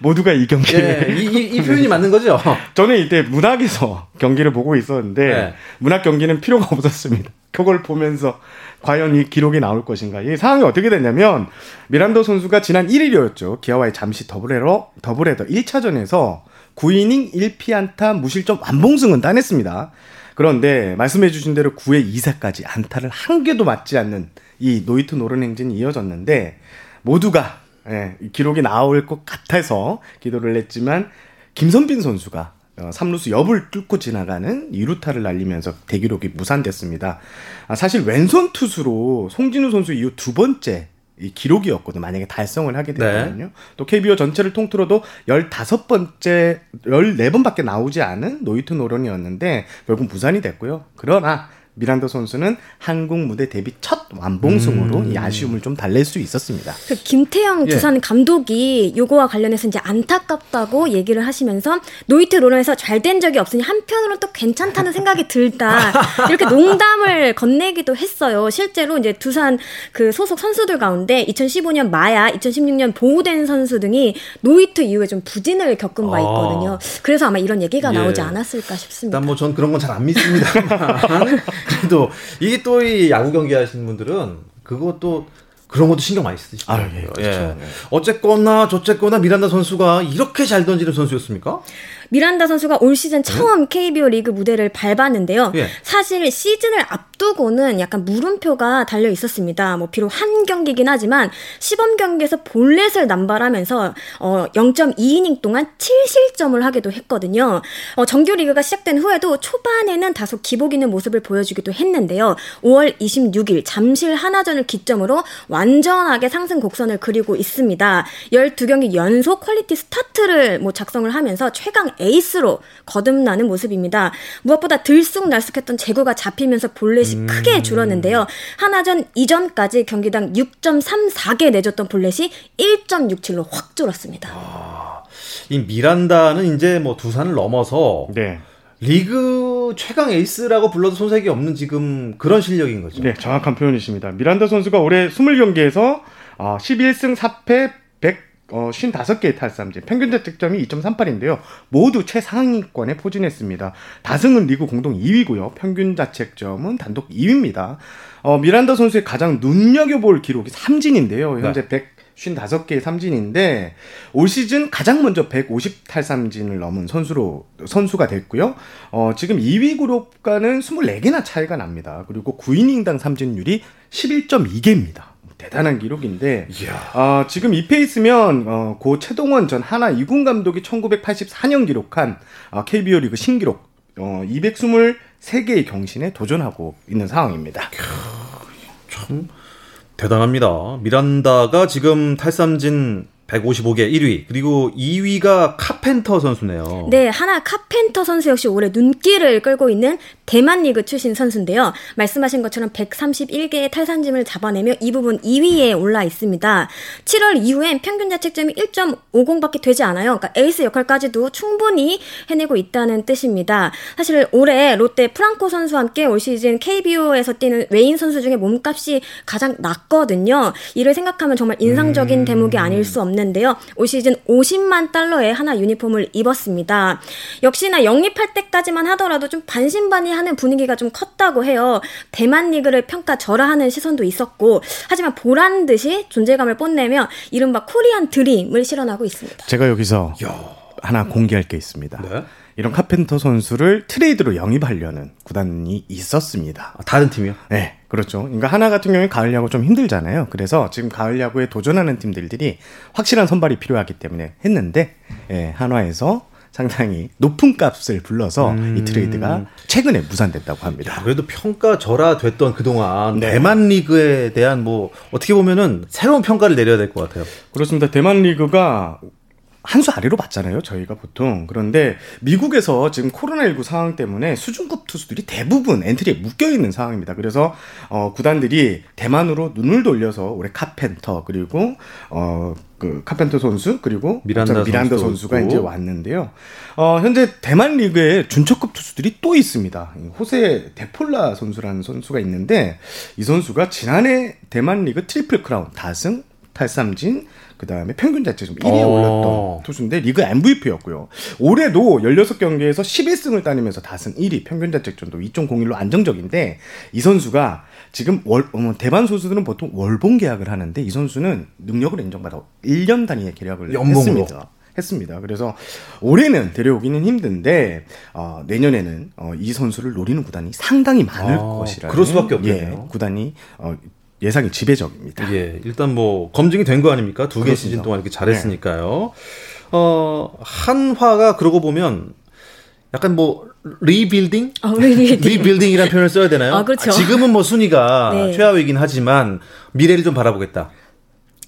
모두가 0.00 0.32
이 0.32 0.46
경기를 0.46 1.08
예, 1.08 1.14
이, 1.14 1.24
이, 1.24 1.56
이, 1.56 1.62
표현이 1.62 1.88
맞는 1.88 2.10
거죠? 2.10 2.40
저는 2.74 2.98
이때 2.98 3.22
문학에서 3.22 4.08
경기를 4.18 4.52
보고 4.52 4.76
있었는데 4.76 5.26
네. 5.26 5.54
문학 5.78 6.02
경기는 6.02 6.40
필요가 6.40 6.66
없었습니다. 6.70 7.30
그걸 7.50 7.82
보면서 7.82 8.40
과연 8.82 9.16
이 9.16 9.24
기록이 9.24 9.60
나올 9.60 9.84
것인가. 9.84 10.20
이 10.20 10.36
상황이 10.36 10.62
어떻게 10.64 10.90
됐냐면 10.90 11.46
미란다 11.88 12.22
선수가 12.22 12.62
지난 12.62 12.88
1일이었죠. 12.88 13.60
기아와의 13.60 13.92
잠실 13.92 14.26
더블헤더 14.26 14.90
더블헤더 15.00 15.46
1차전에서 15.46 16.42
9이닝 16.76 17.32
1피안타 17.32 18.18
무실점 18.18 18.60
완봉승을 18.60 19.20
따냈습니다. 19.20 19.92
그런데 20.34 20.94
말씀해 20.96 21.30
주신 21.30 21.54
대로 21.54 21.74
9회 21.74 22.12
2사까지 22.14 22.64
안타를 22.66 23.08
한 23.10 23.44
개도 23.44 23.64
맞지 23.64 23.96
않는 23.98 24.30
이 24.58 24.82
노히트 24.84 25.14
노런 25.14 25.42
행진이 25.42 25.74
이어졌는데 25.76 26.58
모두가 27.02 27.60
예, 27.88 28.16
기록이 28.32 28.62
나올 28.62 29.06
것 29.06 29.24
같아서 29.26 30.00
기도를 30.20 30.56
했지만 30.56 31.10
김선빈 31.54 32.00
선수가 32.00 32.52
어, 32.76 32.90
3루수 32.90 33.30
옆을 33.30 33.70
뚫고 33.70 33.98
지나가는 33.98 34.72
2루타를 34.72 35.20
날리면서 35.20 35.74
대기록이 35.86 36.30
무산됐습니다. 36.34 37.20
아, 37.68 37.74
사실 37.74 38.02
왼손 38.02 38.52
투수로 38.52 39.28
송진우 39.30 39.70
선수 39.70 39.92
이후 39.92 40.10
두 40.16 40.34
번째 40.34 40.88
이 41.20 41.30
기록이었거든요. 41.32 42.00
만약에 42.00 42.26
달성을 42.26 42.74
하게 42.76 42.92
되면요. 42.92 43.44
네. 43.44 43.50
또 43.76 43.86
KBO 43.86 44.16
전체를 44.16 44.52
통틀어도 44.52 45.04
15번째, 45.28 46.58
14번밖에 46.84 47.64
나오지 47.64 48.02
않은 48.02 48.42
노히트 48.42 48.72
노런이었는데 48.72 49.66
결국 49.86 50.08
무산이 50.08 50.40
됐고요. 50.40 50.86
그러나 50.96 51.48
미란다 51.76 52.06
선수는 52.08 52.56
한국 52.78 53.18
무대 53.18 53.48
데뷔 53.48 53.72
첫 53.80 54.06
완봉승으로 54.16 54.98
음. 54.98 55.12
이 55.12 55.18
아쉬움을 55.18 55.60
좀 55.60 55.74
달랠 55.76 56.04
수 56.04 56.20
있었습니다. 56.20 56.72
그 56.86 56.94
김태형 56.94 57.66
예. 57.66 57.70
두산 57.70 57.96
예. 57.96 58.00
감독이 58.00 58.94
요거와 58.96 59.26
관련해서 59.26 59.66
이제 59.68 59.80
안타깝다고 59.82 60.90
얘기를 60.90 61.26
하시면서 61.26 61.80
노히트 62.06 62.36
노런해서 62.36 62.74
잘 62.76 62.94
된 63.04 63.20
적이 63.20 63.38
없으니 63.40 63.62
한편으로 63.62 64.16
또 64.18 64.30
괜찮다는 64.32 64.92
생각이 64.94 65.26
들다 65.28 65.92
이렇게 66.28 66.46
농담을 66.46 67.34
건네기도 67.34 67.96
했어요. 67.96 68.48
실제로 68.50 68.96
이제 68.96 69.12
두산 69.12 69.58
그 69.92 70.10
소속 70.12 70.38
선수들 70.38 70.78
가운데 70.78 71.26
2015년 71.26 71.90
마야, 71.90 72.30
2016년 72.30 72.94
보호된 72.94 73.46
선수 73.46 73.80
등이 73.80 74.14
노이트 74.40 74.80
이후에 74.80 75.06
좀 75.08 75.20
부진을 75.24 75.76
겪은 75.76 76.06
바 76.06 76.16
아. 76.16 76.20
있거든요. 76.20 76.74
아. 76.74 76.78
그래서 77.02 77.26
아마 77.26 77.38
이런 77.38 77.60
얘기가 77.62 77.92
예. 77.92 77.98
나오지 77.98 78.20
않았을까 78.20 78.76
싶습니다. 78.76 79.18
일단 79.18 79.26
뭐 79.26 79.34
전 79.36 79.52
그런 79.54 79.72
건 79.72 79.80
잘 79.80 79.90
안 79.90 80.06
믿습니다만 80.06 81.40
그래도 81.80 82.10
이게 82.40 82.62
또 82.62 82.82
이 82.82 83.10
야구 83.10 83.32
경기 83.32 83.54
하시는 83.54 83.84
분들은 83.86 84.36
그것도 84.62 85.26
그런 85.66 85.88
것도 85.88 85.98
신경 86.00 86.22
많이 86.22 86.38
쓰시더라고요. 86.38 86.86
아, 86.86 86.96
예, 86.96 87.02
그렇죠. 87.06 87.30
예. 87.30 87.56
어쨌거나 87.90 88.68
저쨌거나 88.68 89.18
미란다 89.18 89.48
선수가 89.48 90.02
이렇게 90.02 90.44
잘 90.46 90.64
던지는 90.64 90.92
선수였습니까? 90.92 91.60
미란다 92.10 92.46
선수가 92.46 92.78
올 92.80 92.96
시즌 92.96 93.22
처음 93.22 93.62
네? 93.62 93.66
KBO 93.68 94.08
리그 94.08 94.30
무대를 94.30 94.68
밟았는데요. 94.70 95.52
예. 95.56 95.68
사실 95.82 96.30
시즌을 96.30 96.84
앞두고는 96.88 97.80
약간 97.80 98.04
물음표가 98.04 98.86
달려 98.86 99.08
있었습니다. 99.10 99.76
뭐 99.76 99.88
비록 99.90 100.08
한 100.08 100.44
경기긴 100.44 100.88
하지만 100.88 101.30
시범 101.58 101.96
경기에서 101.96 102.42
볼넷을 102.42 103.06
남발하면서 103.06 103.94
어 104.20 104.46
0.2이닝 104.54 105.40
동안 105.42 105.66
7실점을 105.78 106.60
하기도 106.60 106.92
했거든요. 106.92 107.62
어 107.96 108.04
정규 108.04 108.34
리그가 108.34 108.62
시작된 108.62 108.98
후에도 108.98 109.38
초반에는 109.38 110.14
다소 110.14 110.40
기복 110.40 110.74
있는 110.74 110.90
모습을 110.90 111.20
보여주기도 111.20 111.72
했는데요. 111.72 112.36
5월 112.62 112.98
26일 112.98 113.62
잠실 113.64 114.14
하나전을 114.14 114.64
기점으로 114.66 115.22
완전하게 115.48 116.28
상승 116.28 116.60
곡선을 116.60 116.98
그리고 116.98 117.36
있습니다. 117.36 118.06
12경기 118.32 118.94
연속 118.94 119.40
퀄리티 119.40 119.76
스타트를 119.76 120.58
뭐 120.58 120.72
작성을 120.72 121.08
하면서 121.10 121.50
최강 121.50 121.90
에이스로 121.98 122.60
거듭나는 122.86 123.46
모습입니다. 123.46 124.12
무엇보다 124.42 124.82
들쑥날쑥했던 124.82 125.76
제구가 125.76 126.14
잡히면서 126.14 126.68
볼넷이 126.72 127.16
음. 127.16 127.26
크게 127.26 127.62
줄었는데요. 127.62 128.26
한화전 128.58 129.04
이전까지 129.14 129.84
경기당 129.84 130.32
6.34개 130.32 131.50
내줬던 131.50 131.88
볼넷이 131.88 132.30
1.67로 132.58 133.46
확 133.50 133.76
줄었습니다. 133.76 134.30
아, 134.32 135.02
이 135.48 135.58
미란다는 135.58 136.54
이제 136.54 136.78
뭐 136.78 136.96
두산을 136.96 137.34
넘어서 137.34 138.08
네. 138.14 138.40
리그 138.80 139.74
최강 139.76 140.10
에이스라고 140.10 140.70
불러도 140.70 140.94
손색이 140.94 141.28
없는 141.28 141.54
지금 141.54 142.16
그런 142.18 142.40
실력인 142.40 142.82
거죠. 142.82 143.02
네, 143.02 143.14
정확한 143.14 143.54
표현이십니다. 143.54 144.12
미란다 144.12 144.46
선수가 144.46 144.78
올해 144.80 145.08
20경기에서 145.08 146.00
11승 146.38 147.16
4패 147.16 147.44
100 147.46 147.83
어, 148.54 148.70
55개의 148.70 149.36
탈삼진, 149.36 149.82
평균 149.84 150.12
자책점이 150.12 150.64
2.38인데요. 150.68 151.40
모두 151.70 152.06
최상위권에 152.06 152.96
포진했습니다. 152.96 153.72
다승은 154.02 154.46
리그 154.46 154.66
공동 154.66 154.96
2위고요. 154.96 155.56
평균 155.56 155.96
자책점은 155.96 156.78
단독 156.78 157.08
2위입니다. 157.08 157.78
어, 158.22 158.38
미란다 158.38 158.76
선수의 158.76 159.02
가장 159.02 159.38
눈여겨볼 159.40 160.22
기록이 160.22 160.50
삼진인데요. 160.50 161.40
현재 161.40 161.66
네. 161.66 161.88
155개의 162.14 162.80
삼진인데 162.80 163.74
올 164.12 164.28
시즌 164.28 164.70
가장 164.70 165.02
먼저 165.02 165.28
150 165.28 165.88
탈삼진을 165.88 166.60
넘은 166.60 166.86
선수로 166.86 167.48
선수가 167.66 168.06
됐고요. 168.06 168.54
어, 168.92 169.14
지금 169.16 169.38
2위 169.38 169.76
그룹과는 169.78 170.60
24개나 170.60 171.24
차이가 171.24 171.56
납니다. 171.56 172.04
그리고 172.06 172.38
9이닝당 172.38 173.00
삼진율이 173.00 173.64
11.2개입니다. 173.90 175.13
대단한 175.38 175.78
기록인데 175.78 176.48
어, 176.94 177.26
지금 177.28 177.54
이 177.54 177.66
페이스면 177.66 178.44
어, 178.46 178.76
고 178.78 178.98
최동원 178.98 179.48
전 179.48 179.62
하나 179.62 179.90
이군 179.90 180.24
감독이 180.24 180.62
1984년 180.62 181.66
기록한 181.66 182.18
어, 182.50 182.64
KBO 182.64 183.00
리그 183.00 183.16
신기록 183.16 183.68
어, 183.98 184.22
223개의 184.26 185.66
경신에 185.66 186.12
도전하고 186.12 186.74
있는 186.88 187.06
상황입니다. 187.06 187.70
참 188.88 189.28
대단합니다. 189.96 190.78
미란다가 190.82 191.66
지금 191.66 192.16
탈삼진 192.16 193.08
155개 193.26 193.90
1위 193.90 194.24
그리고 194.28 194.70
2위가 194.76 195.54
카펜터 195.58 196.20
선수네요. 196.20 196.88
네, 196.90 197.08
하나 197.08 197.42
카펜터 197.42 198.04
선수 198.04 198.28
역시 198.28 198.48
올해 198.48 198.70
눈길을 198.72 199.40
끌고 199.40 199.70
있는 199.70 199.98
대만 200.26 200.62
리그 200.62 200.84
출신 200.84 201.14
선수인데요. 201.14 201.72
말씀하신 201.96 202.42
것처럼 202.42 202.70
131개의 202.70 203.70
탈산짐을 203.70 204.24
잡아내며 204.24 204.74
이 204.80 204.92
부분 204.92 205.18
2위에 205.18 205.78
올라 205.78 206.04
있습니다. 206.04 206.68
7월 207.04 207.44
이후엔 207.44 207.80
평균 207.80 208.08
자책점이 208.10 208.54
1.50밖에 208.54 209.60
되지 209.60 209.82
않아요. 209.82 210.18
그러니까 210.18 210.32
에이스 210.40 210.62
역할까지도 210.62 211.30
충분히 211.30 212.00
해내고 212.30 212.56
있다는 212.56 213.04
뜻입니다. 213.04 213.72
사실 213.96 214.28
올해 214.32 214.76
롯데 214.76 215.08
프랑코 215.08 215.48
선수와 215.48 215.80
함께 215.80 216.04
올 216.04 216.20
시즌 216.20 216.58
KBO에서 216.58 217.34
뛰는 217.34 217.66
외인 217.70 217.96
선수 217.96 218.22
중에 218.22 218.36
몸값이 218.36 219.00
가장 219.26 219.56
낮거든요. 219.58 220.52
이를 220.74 220.94
생각하면 220.94 221.36
정말 221.36 221.56
인상적인 221.60 222.20
음... 222.20 222.24
대목이 222.24 222.56
아닐 222.58 222.84
수 222.84 223.00
없는 223.00 223.24
있는데요. 223.24 223.56
올 223.76 223.86
시즌 223.86 224.14
50만 224.28 224.92
달러의 224.92 225.32
하나 225.32 225.58
유니폼을 225.58 226.10
입었습니다. 226.12 227.00
역시나 227.42 227.84
영입할 227.84 228.34
때까지만 228.34 228.86
하더라도 228.88 229.28
좀 229.28 229.42
반신반의 229.46 230.13
하는 230.14 230.36
분위기가 230.36 230.76
좀 230.76 230.90
컸다고 230.90 231.44
해요. 231.44 231.80
대만 232.10 232.50
리그를 232.50 232.86
평가 232.86 233.16
절하하는 233.16 233.70
시선도 233.70 234.04
있었고 234.04 234.62
하지만 234.88 235.14
보란 235.14 235.66
듯이 235.66 236.06
존재감을 236.08 236.56
뽐내며 236.56 237.08
이른바 237.30 237.66
코리안 237.66 238.10
드림을 238.10 238.64
실현하고 238.64 239.04
있습니다. 239.04 239.46
제가 239.46 239.68
여기서 239.68 240.14
야. 240.24 240.64
하나 240.82 241.04
공개할 241.04 241.44
게 241.44 241.56
있습니다. 241.56 242.02
네? 242.02 242.24
이런 242.56 242.72
카펜터 242.72 243.18
선수를 243.18 243.86
트레이드로 243.88 244.36
영입하려는 244.36 245.12
구단이 245.24 245.86
있었습니다. 245.88 246.74
아, 246.78 246.82
다른 246.84 247.10
팀이요? 247.10 247.34
네, 247.48 247.78
그렇죠. 247.88 248.22
그러니까 248.22 248.46
하나 248.48 248.70
같은 248.70 248.92
경우에 248.92 249.08
가을 249.08 249.32
야구 249.34 249.50
좀 249.50 249.64
힘들잖아요. 249.64 250.28
그래서 250.30 250.70
지금 250.70 250.88
가을 250.88 251.18
야구에 251.18 251.48
도전하는 251.48 251.98
팀들이 251.98 252.58
확실한 252.92 253.26
선발이 253.26 253.58
필요하기 253.58 253.94
때문에 253.94 254.34
했는데 254.44 254.94
예, 255.30 255.52
한화에서 255.56 256.28
상당히 256.54 257.08
높은 257.16 257.56
값을 257.56 258.00
불러서 258.04 258.52
음. 258.52 258.76
이 258.78 258.84
트레이드가 258.84 259.44
최근에 259.66 260.02
무산됐다고 260.02 260.64
합니다. 260.64 260.92
야, 260.94 261.02
그래도 261.02 261.26
평가 261.26 261.78
절하됐던 261.80 262.54
그동안 262.54 263.18
네. 263.18 263.32
대만 263.32 263.66
리그에 263.68 264.32
대한 264.32 264.62
뭐 264.62 264.90
어떻게 265.10 265.34
보면은 265.34 265.84
새로운 265.88 266.22
평가를 266.22 266.54
내려야 266.54 266.76
될 266.76 266.92
것 266.92 267.08
같아요. 267.08 267.24
그렇습니다. 267.52 267.90
대만 267.90 268.22
리그가 268.22 269.00
한 269.66 269.82
수 269.82 269.90
아래로 269.90 270.16
봤잖아요, 270.18 270.60
저희가 270.60 270.94
보통. 270.94 271.46
그런데 271.48 271.96
미국에서 272.20 272.90
지금 272.90 273.10
코로나19 273.10 273.62
상황 273.64 273.96
때문에 273.96 274.36
수준급 274.36 274.86
투수들이 274.86 275.24
대부분 275.24 275.82
엔트리에 275.82 276.20
묶여 276.22 276.50
있는 276.50 276.70
상황입니다. 276.70 277.14
그래서 277.14 277.56
어 277.88 278.12
구단들이 278.14 278.82
대만으로 278.94 279.52
눈을 279.56 279.82
돌려서 279.82 280.26
올해 280.26 280.50
카펜터 280.52 281.24
그리고 281.24 281.74
어 282.10 282.54
그 282.84 283.02
카펜터 283.04 283.38
선수 283.38 283.78
그리고 283.80 284.20
미란다, 284.24 284.62
미란다 284.64 284.98
선수가 284.98 285.38
있고. 285.40 285.48
이제 285.48 285.56
왔는데요. 285.56 286.30
어 286.76 287.00
현재 287.00 287.28
대만 287.40 287.76
리그에 287.78 288.28
준척급 288.28 288.72
투수들이 288.74 289.16
또 289.20 289.34
있습니다. 289.34 289.94
호세 290.18 290.72
데폴라 290.74 291.34
선수라는 291.34 291.82
선수가 291.82 292.20
있는데 292.20 292.78
이 293.16 293.22
선수가 293.22 293.70
지난해 293.70 294.36
대만 294.50 294.84
리그 294.84 295.06
트리플 295.06 295.42
크라운 295.42 295.66
다승 295.74 296.22
탈삼진 296.52 297.26
그 297.56 297.66
다음에 297.66 297.94
평균 297.94 298.24
자책점 298.24 298.56
1위에 298.56 298.82
어. 298.82 298.86
올렸던 298.86 299.62
투수인데 299.64 300.00
리그 300.00 300.22
MVP였고요. 300.22 301.08
올해도 301.38 302.00
16경기에서 302.02 302.82
11승을 302.82 303.42
따내면서 303.42 303.80
다승 303.80 304.14
1위, 304.14 304.44
평균 304.44 304.72
자책점도 304.72 305.18
2.01로 305.18 305.74
안정적인데 305.74 306.58
이 306.92 307.00
선수가 307.00 307.64
지금 307.92 308.22
월, 308.24 308.48
어, 308.52 308.74
대만 308.78 309.06
선수들은 309.06 309.44
보통 309.44 309.70
월봉 309.72 310.18
계약을 310.18 310.50
하는데 310.50 310.82
이 310.82 310.90
선수는 310.90 311.46
능력을 311.58 312.00
인정받아 312.00 312.42
1년 312.64 313.06
단위의 313.06 313.34
계약을 313.34 313.72
연봉으로. 313.72 313.98
했습니다. 313.98 314.50
했습니다. 314.76 315.20
그래서 315.20 315.54
올해는 316.00 316.52
데려오기는 316.52 317.04
힘든데 317.04 317.84
어, 318.12 318.42
내년에는 318.46 319.12
어, 319.16 319.32
이 319.38 319.52
선수를 319.52 319.92
노리는 319.92 320.22
구단이 320.24 320.52
상당히 320.52 321.04
많을 321.04 321.34
아, 321.34 321.38
것이라 321.38 321.88
그럴 321.88 322.04
수밖에 322.06 322.34
없겠네요. 322.34 322.82
예, 322.84 322.88
구단이 322.88 323.34
어, 323.58 323.76
예상이 324.24 324.50
지배적입니다. 324.50 325.32
예, 325.34 325.60
일단 325.64 325.94
뭐 325.94 326.30
검증이 326.32 326.64
된 326.64 326.82
거 326.82 326.90
아닙니까? 326.90 327.28
두 327.28 327.44
개 327.44 327.54
시즌 327.54 327.82
동안 327.82 328.00
이렇게 328.00 328.10
잘했으니까요. 328.10 329.12
네. 329.14 329.68
어, 329.72 330.36
한화가 330.40 331.36
그러고 331.36 331.60
보면 331.60 332.14
약간 332.94 333.14
뭐 333.16 333.48
리빌딩? 333.80 334.54
어, 334.62 334.72
리빌딩. 334.78 335.70
이라는 335.70 335.90
표현을 335.90 336.08
써야 336.08 336.28
되나요? 336.28 336.54
아, 336.54 336.64
그렇죠. 336.64 336.90
아, 336.90 336.92
지금은 336.92 337.30
뭐 337.30 337.42
순위가 337.42 338.10
네. 338.14 338.32
최하위이긴 338.32 338.76
하지만 338.76 339.40
미래를 339.72 340.04
좀 340.04 340.14
바라보겠다. 340.14 340.70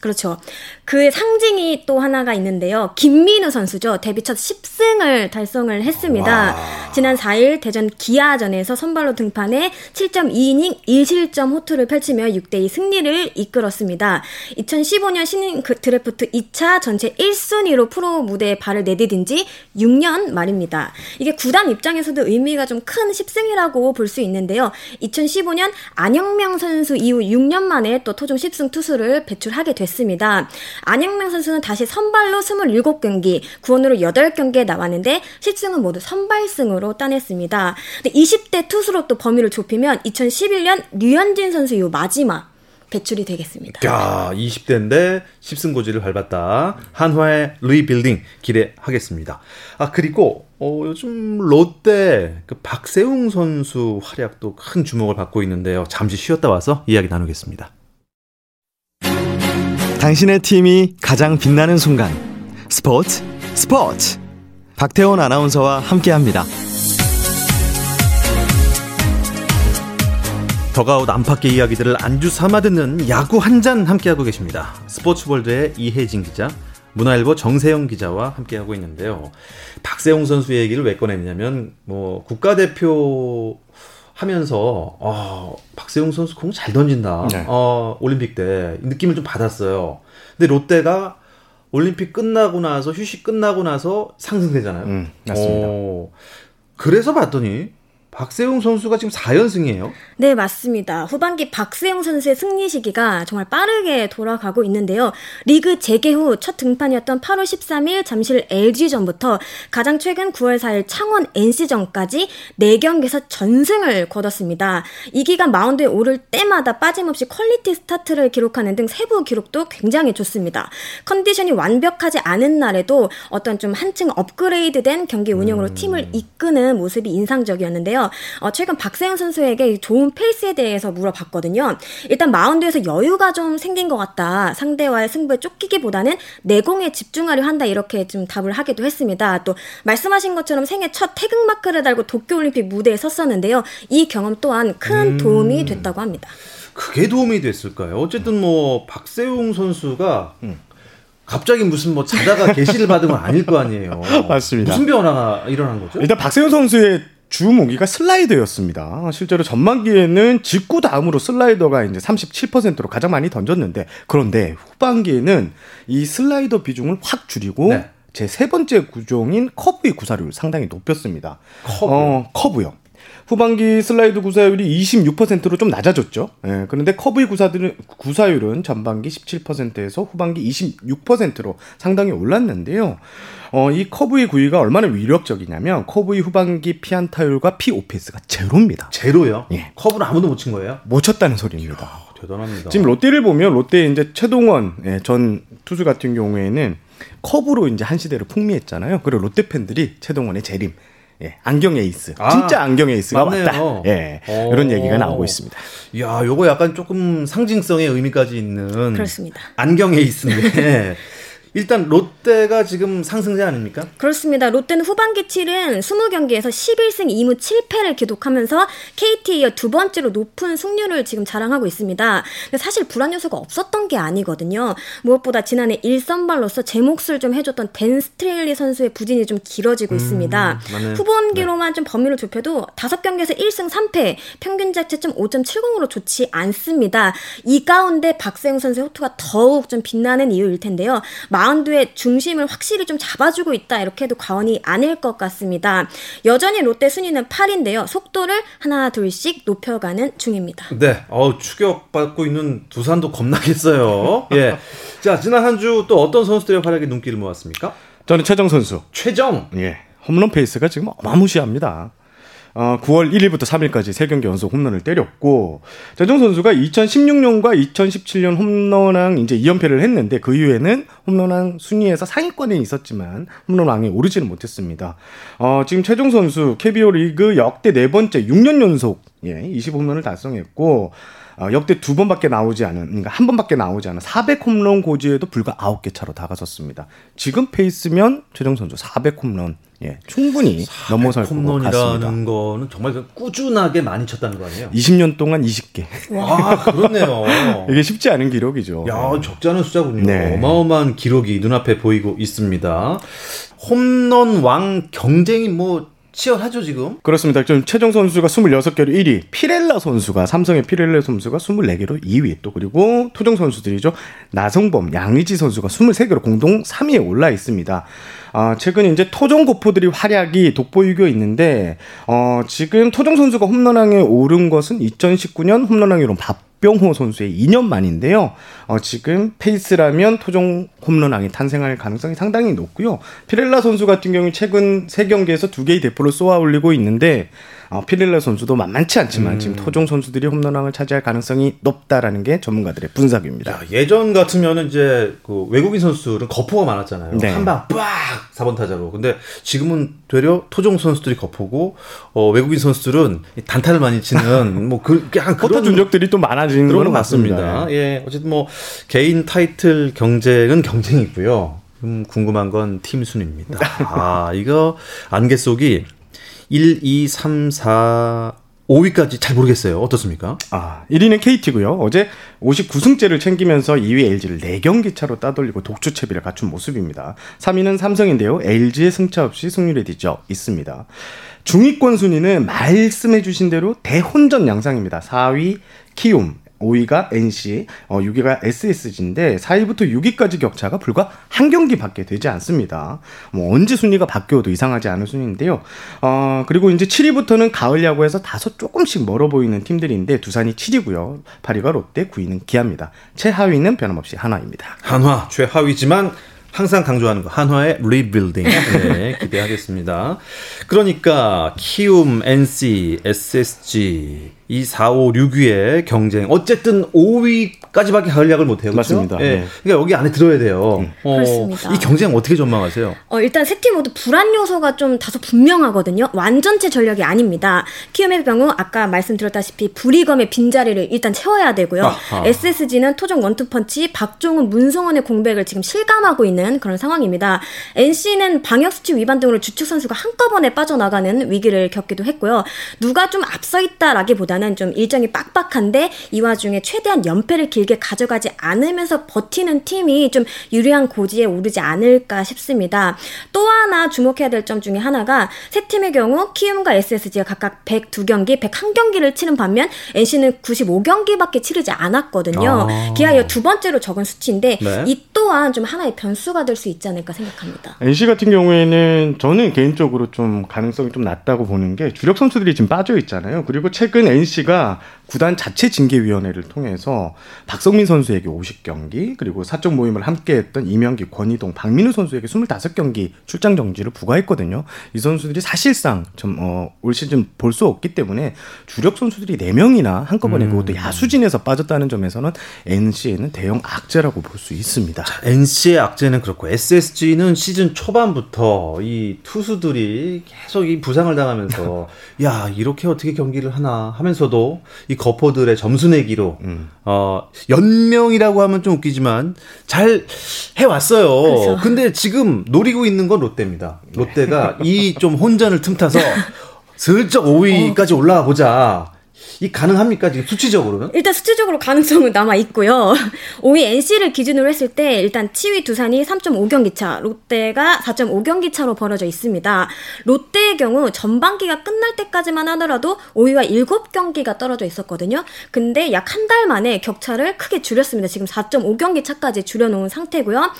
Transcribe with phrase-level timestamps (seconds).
[0.00, 0.38] 그렇죠.
[0.86, 2.92] 그 상징이 또 하나가 있는데요.
[2.96, 3.98] 김민우 선수죠.
[4.00, 6.54] 데뷔 첫 10승 10승을 달성을 했습니다.
[6.54, 6.92] 와.
[6.92, 14.22] 지난 4일 대전 기아전에서 선발로 등판해 7.2이닝 1실점 호투를 펼치며 6대2 승리를 이끌었습니다.
[14.58, 20.92] 2015년 신인 그 드래프트 2차 전체 1순위로 프로 무대에 발을 내디딘 지 6년 만입니다.
[21.18, 24.70] 이게 구단 입장에서도 의미가 좀 큰 10승이라고 볼 수 있는데요.
[25.02, 30.48] 2015년 안영명 선수 이후 6년 만에 또 토종 10승 투수를 배출하게 됐습니다.
[30.82, 37.76] 안영명 선수는 다시 선발로 27경기, 구원으로 8경기에 나왔는데 10승은 모두 선발승으로 따냈습니다.
[38.04, 42.56] 20대 투수로 또 범위를 좁히면 2011년 류현진 선수 이후 마지막
[42.90, 43.80] 배출이 되겠습니다.
[43.88, 46.76] 야, 20대인데 10승 고지를 밟았다.
[46.92, 49.40] 한화의 리빌딩 기대하겠습니다.
[49.78, 55.84] 아, 그리고 어, 요즘 롯데 그 박세웅 선수 활약도 큰 주목을 받고 있는데요.
[55.88, 57.75] 잠시 쉬었다 와서 이야기 나누겠습니다.
[60.00, 62.12] 당신의 팀이 가장 빛나는 순간.
[62.68, 63.22] 스포츠
[63.54, 64.18] 스포츠.
[64.76, 66.44] 박태원 아나운서와 함께합니다.
[70.74, 74.74] 더가웃 안팎의 이야기들을 안주 삼아 듣는 야구 한 잔 함께하고 계십니다.
[74.86, 76.50] 스포츠월드의 이혜진 기자,
[76.92, 79.32] 문화일보 정세영 기자와 함께하고 있는데요.
[79.82, 83.58] 박세웅 선수 얘기를 왜 꺼냈냐면 뭐 국가대표
[84.16, 84.56] 하면서
[84.98, 87.28] 어, 박세웅 선수 공 잘 던진다.
[87.30, 87.44] 네.
[87.46, 90.00] 어, 올림픽 때 느낌을 좀 받았어요.
[90.36, 91.18] 근데 롯데가
[91.70, 94.84] 올림픽 끝나고 나서 휴식 끝나고 나서 상승되잖아요.
[94.86, 95.66] 음, 맞습니다.
[95.68, 96.10] 어,
[96.76, 97.72] 그래서 봤더니
[98.16, 99.92] 박세웅 선수가 지금 4연승이에요?
[100.16, 101.04] 네, 맞습니다.
[101.04, 105.12] 후반기 박세웅 선수의 승리 시기가 정말 빠르게 돌아가고 있는데요.
[105.44, 109.38] 리그 재개 후 첫 등판이었던 8월 13일 잠실 LG전부터
[109.70, 112.28] 가장 최근 9월 4일 창원 NC전까지
[112.60, 114.84] 4경기에서 전승을 거뒀습니다.
[115.12, 120.70] 이 기간 마운드에 오를 때마다 빠짐없이 퀄리티 스타트를 기록하는 등 세부 기록도 굉장히 좋습니다.
[121.04, 125.74] 컨디션이 완벽하지 않은 날에도 어떤 좀 한층 업그레이드된 경기 운영으로 음.
[125.74, 128.05] 팀을 이끄는 모습이 인상적이었는데요.
[128.40, 131.78] 어, 최근 박세웅 선수에게 좋은 페이스에 대해서 물어봤거든요.
[132.08, 134.54] 일단 마운드에서 여유가 좀 생긴 것 같다.
[134.54, 137.64] 상대와의 승부에 쫓기기보다는 내공에 집중하려 한다.
[137.64, 139.44] 이렇게 좀 답을 하기도 했습니다.
[139.44, 143.62] 또 말씀하신 것처럼 생애 첫 태극 마크를 달고 도쿄올림픽 무대에 섰었는데요.
[143.88, 145.16] 이 경험 또한 큰 음.
[145.18, 146.28] 도움이 됐다고 합니다.
[146.72, 147.98] 그게 도움이 됐을까요?
[147.98, 150.60] 어쨌든 뭐 박세웅 선수가 음.
[151.24, 154.00] 갑자기 무슨 뭐 자다가 계시를 받은 건 아닐 거 아니에요.
[154.28, 154.72] 맞습니다.
[154.72, 156.00] 무슨 변화가 일어난 거죠?
[156.00, 159.10] 일단 박세웅 선수의 주 무기가 슬라이더였습니다.
[159.12, 165.52] 실제로 전반기에는 직구 다음으로 슬라이더가 이제 37%로 가장 많이 던졌는데 그런데 후반기에는
[165.88, 167.90] 이 슬라이더 비중을 확 줄이고 네.
[168.12, 171.38] 제세 번째 구종인 커브의 구사율을 상당히 높였습니다.
[171.64, 171.92] 커브.
[171.92, 172.72] 어, 커브요.
[173.26, 176.30] 후반기 슬라이더 구사율이 26%로 좀 낮아졌죠.
[176.46, 182.98] 예, 그런데 커브의 구사들은, 구사율은 전반기 17%에서 후반기 26%로 상당히 올랐는데요.
[183.50, 188.90] 어, 이 커브의 구위가 얼마나 위력적이냐면 커브의 후반기 피안타율과 피OPS가 제로입니다.
[188.90, 189.46] 제로요?
[189.52, 189.72] 예.
[189.74, 190.78] 커브는 아무도 못 친 거예요?
[190.84, 191.74] 못 쳤다는 소리입니다.
[191.82, 192.70] 이야, 대단합니다.
[192.70, 196.76] 지금 롯데를 보면 롯데 이제 최동원 예, 전 투수 같은 경우에는
[197.22, 199.00] 커브로 이제 한 시대를 풍미했잖아요.
[199.02, 200.74] 그리고 롯데 팬들이 최동원의 재림
[201.22, 202.14] 예, 안경 에이스.
[202.18, 203.44] 아, 진짜 안경 에이스가 맞네요.
[203.46, 203.82] 왔다.
[203.86, 204.20] 예.
[204.28, 204.52] 오.
[204.52, 205.56] 이런 얘기가 나오고 있습니다.
[206.00, 209.40] 야, 요거 약간 조금 상징성의 의미까지 있는 그렇습니다.
[209.56, 210.96] 안경 에이스인데
[211.56, 213.86] 일단 롯데가 지금 상승세 아닙니까?
[213.96, 214.50] 그렇습니다.
[214.50, 221.24] 롯데는 후반기 7은 20경기에서 11승 2무 7패를 기록하면서 KT에 이어 두 번째로 높은 승률을 지금
[221.24, 222.24] 자랑하고 있습니다.
[222.58, 224.74] 사실 불안 요소가 없었던 게 아니거든요.
[225.00, 230.60] 무엇보다 지난해 1선발로서 제 몫을 좀 해줬던 댄 스트레일리 선수의 부진이 좀 길어지고 음, 있습니다.
[230.70, 230.92] 맞네.
[230.92, 231.74] 후반기로만 네.
[231.74, 237.14] 좀 범위를 좁혀도 5경기에서 1승 3패, 평균 자체점 5.70으로 좋지 않습니다.
[237.46, 241.00] 이 가운데 박세웅 선수의 호투가 더욱 좀 빛나는 이유일 텐데요.
[241.30, 245.88] 마운드의 중심을 확실히 좀 잡아주고 있다 이렇게 해도 과언이 아닐 것 같습니다.
[246.24, 247.86] 여전히 롯데 순위는 8위인데요.
[247.86, 250.66] 속도를 하나 둘씩 높여가는 중입니다.
[250.78, 254.28] 네, 어, 추격받고 있는 두산도 겁나겠어요.
[254.34, 254.58] 예.
[255.00, 257.74] 자 지난 한 주 또 어떤 선수들의 활약에 눈길을 모았습니까?
[258.06, 258.82] 저는 최정 선수.
[258.92, 259.50] 최정.
[259.56, 259.78] 예.
[260.06, 261.92] 홈런 페이스가 지금 어마무시합니다.
[262.58, 265.60] 어, 9월 1일부터 3일까지 3경기 연속 홈런을 때렸고
[265.94, 273.88] 최정 선수가 2016년과 2017년 홈런왕 이제 2연패를 했는데 그 이후에는 홈런왕 순위에서 상위권에 있었지만 홈런왕에
[273.88, 274.96] 오르지는 못했습니다.
[275.38, 280.92] 어, 지금 최종 선수 KBO 리그 역대 네 번째 6년 연속 예, 20홈런을 달성했고
[281.38, 285.54] 어, 역대 두 번밖에 나오지 않은, 그러니까 한 번밖에 나오지 않은 400 홈런 고지에도 불과
[285.56, 286.86] 9개 차로 다가섰습니다.
[287.16, 291.52] 지금 페이스면 최정 선수 400 홈런 예, 충분히 넘어설 것 같습니다.
[291.52, 294.70] 홈런이라는 거는 정말 그 꾸준하게 많이 쳤다는 거 아니에요?
[294.70, 295.84] 20년 동안 20개.
[296.14, 297.24] 아, 그렇네요.
[297.70, 298.86] 이게 쉽지 않은 기록이죠.
[298.88, 300.02] 야, 적지 않은 숫자군요.
[300.04, 300.34] 네.
[300.34, 303.00] 어마어마한 기록이 눈앞에 보이고 있습니다.
[303.68, 306.96] 홈런 왕 경쟁이 뭐 치열하죠 지금.
[307.02, 307.44] 그렇습니다.
[307.44, 313.36] 지금 최정 선수가 26개로 1위, 피렐라 선수가 삼성의 피렐라 선수가 24개로 2위, 또 그리고 토종
[313.36, 313.92] 선수들이죠.
[314.30, 317.84] 나성범, 양의지 선수가 23개로 공동 3위에 올라 있습니다.
[318.38, 324.78] 아, 최근 이제 토종 고포들이 활약이 돋보이고 있는데 어, 지금 토종 선수가 홈런왕에 오른 것은
[324.78, 328.32] 2019년 홈런왕이로 밥 박병호 선수의 2년 만인데요.
[328.66, 332.98] 어, 지금 페이스라면 토종 홈런왕이 탄생할 가능성이 상당히 높고요.
[333.26, 337.28] 피렐라 선수 같은 경우 최근 3경기에서 2개의 대포를 쏘아 올리고 있는데
[337.70, 339.38] 어, 피렐라 선수도 만만치 않지만 음.
[339.38, 343.52] 지금 토종 선수들이 홈런왕을 차지할 가능성이 높다라는 게 전문가들의 분석입니다.
[343.52, 347.18] 야, 예전 같으면은 이제 그 외국인 선수들은 거포가 많았잖아요.
[347.18, 347.28] 네.
[347.30, 348.90] 한방 빡 4번 타자로.
[348.90, 351.76] 근데 지금은 되려 토종 선수들이 거포고
[352.12, 357.36] 어, 외국인 선수들은 단타를 많이 치는 뭐그 약간 그런 준적들이 또 많아지는 건 맞습니다.
[357.36, 357.72] 맞습니다.
[357.72, 358.46] 예, 어쨌든 뭐
[358.88, 361.60] 개인 타이틀 경쟁은 경쟁이고요.
[361.84, 363.58] 음, 궁금한 건 팀 순입니다.
[363.84, 364.76] 아, 이거
[365.10, 365.84] 안개 속이
[366.48, 368.32] 1, 2, 3, 4,
[368.68, 369.80] 5위까지 잘 모르겠어요.
[369.80, 370.38] 어떻습니까?
[370.50, 371.78] 아, 1위는 KT고요.
[371.80, 372.08] 어제
[372.42, 377.14] 59승째를 챙기면서 2위 LG를 4경기 차로 따돌리고 독주 채비를 갖춘 모습입니다.
[377.38, 378.40] 3위는 삼성인데요.
[378.42, 380.86] LG의 승차 없이 승률에 뒤져 있습니다.
[381.44, 384.98] 중위권 순위는 말씀해 주신 대로 대혼전 양상입니다.
[384.98, 385.60] 4위
[385.94, 393.00] 키움, 5위가 NC, 어, 6위가 SSG인데 4위부터 6위까지 격차가 불과 한 경기밖에 되지 않습니다.
[393.32, 395.62] 뭐 언제 순위가 바뀌어도 이상하지 않은 순위인데요.
[396.02, 401.22] 어, 그리고 이제 7위부터는 가을 야구에서 다소 조금씩 멀어 보이는 팀들인데 두산이 7위고요.
[401.42, 402.90] 8위가 롯데, 9위는 기아입니다.
[403.16, 404.78] 최하위는 변함없이 한화입니다.
[404.82, 406.12] 한화 최하위지만
[406.56, 410.18] 항상 강조하는 거 한화의 리빌딩 네, 기대하겠습니다.
[410.66, 416.26] 그러니까 키움, NC, SSG 이 4, 5, 6위의 경쟁.
[416.30, 418.70] 어쨌든 5위까지밖에 가을야구를 못해요.
[418.72, 418.94] 그렇죠?
[418.94, 419.16] 맞습니다.
[419.20, 419.24] 예.
[419.40, 419.46] 네.
[419.64, 420.78] 그러니까 여기 안에 들어야 돼요.
[420.80, 420.92] 음.
[421.02, 421.74] 어, 그렇습니다.
[421.74, 422.94] 이 경쟁 어떻게 전망하세요?
[423.08, 426.10] 어, 일단 세 팀 모두 불안 요소가 좀 다소 분명하거든요.
[426.12, 427.64] 완전체 전략이 아닙니다.
[427.92, 431.84] 키움의 경우 아까 말씀드렸다시피 불이검의 빈자리를 일단 채워야 되고요.
[431.84, 432.22] 아하.
[432.26, 437.40] SSG는 토종 원투펀치, 박종훈, 문성원의 공백을 지금 실감하고 있는 그런 상황입니다.
[437.74, 442.44] NC는 방역수칙 위반 등으로 주축 선수가 한꺼번에 빠져나가는 위기를 겪기도 했고요.
[442.80, 449.06] 누가 좀 앞서 있다라기보다 보다는 좀 일정이 빡빡한데 이 와중에 최대한 연패를 길게 가져가지 않으면서
[449.06, 452.96] 버티는 팀이 좀 유리한 고지에 오르지 않을까 싶습니다.
[453.32, 459.14] 또 하나 주목해야 될 점 중에 하나가 세 팀의 경우 키움과 SSG가 각각 102경기, 101경기를
[459.16, 462.68] 치는 반면 NC는 95경기밖에 치르지 않았거든요.
[462.70, 462.94] 아.
[462.96, 464.84] 기아의 두 번째로 적은 수치인데 네.
[464.86, 467.76] 이 또한 좀 하나의 변수가 될 수 있지 않을까 생각합니다.
[467.82, 472.96] NC 같은 경우에는 저는 개인적으로 좀 가능성이 좀 낮다고 보는 게 주력 선수들이 지금 빠져
[472.98, 473.44] 있잖아요.
[473.46, 477.14] 그리고 최근 NC 씨가 구단 자체 징계위원회를 통해서
[477.46, 484.64] 박성민 선수에게 50경기 그리고 사적 모임을 함께했던 이명기, 권희동, 박민우 선수에게 25경기 출장 정지를 부과했거든요.
[484.94, 488.34] 이 선수들이 사실상 좀 어, 올 시즌 볼 수 없기 때문에
[488.66, 490.50] 주력 선수들이 4명이나 한꺼번에 음.
[490.50, 492.32] 그것도 야수진에서 빠졌다는 점에서는
[492.66, 495.02] NC에는 대형 악재라고 볼 수 있습니다.
[495.02, 501.88] 자, NC의 악재는 그렇고 SSG는 시즌 초반부터 이 투수들이 계속 이 부상을 당하면서
[502.22, 506.70] 야 이렇게 어떻게 경기를 하나 하면서도 이 거포들의 점수 내기로 음.
[506.84, 510.04] 어 연명이라고 하면 좀 웃기지만 잘
[510.58, 511.22] 해왔어요.
[511.22, 511.58] 그렇죠.
[511.62, 513.80] 근데 지금 노리고 있는 건 롯데입니다.
[513.94, 515.98] 롯데가 이 좀 혼전을 틈타서
[516.76, 517.96] 슬쩍 5위까지 어.
[517.96, 518.92] 올라가 보자.
[519.40, 520.90] 이 가능합니까 지금 수치적으로는?
[520.94, 522.94] 일단 수치적으로 가능성은 남아 있고요.
[523.42, 529.68] 5위 NC를 기준으로 했을 때 일단 7위 두산이 3.5경기 차, 롯데가 4.5경기 차로 벌어져 있습니다.
[530.04, 535.24] 롯데의 경우 전반기가 끝날 때까지만 하더라도 5위와 7경기가 떨어져 있었거든요.
[535.50, 538.08] 근데 약 한 달 만에 격차를 크게 줄였습니다.
[538.08, 540.50] 지금 4.5경기 차까지 줄여놓은 상태고요.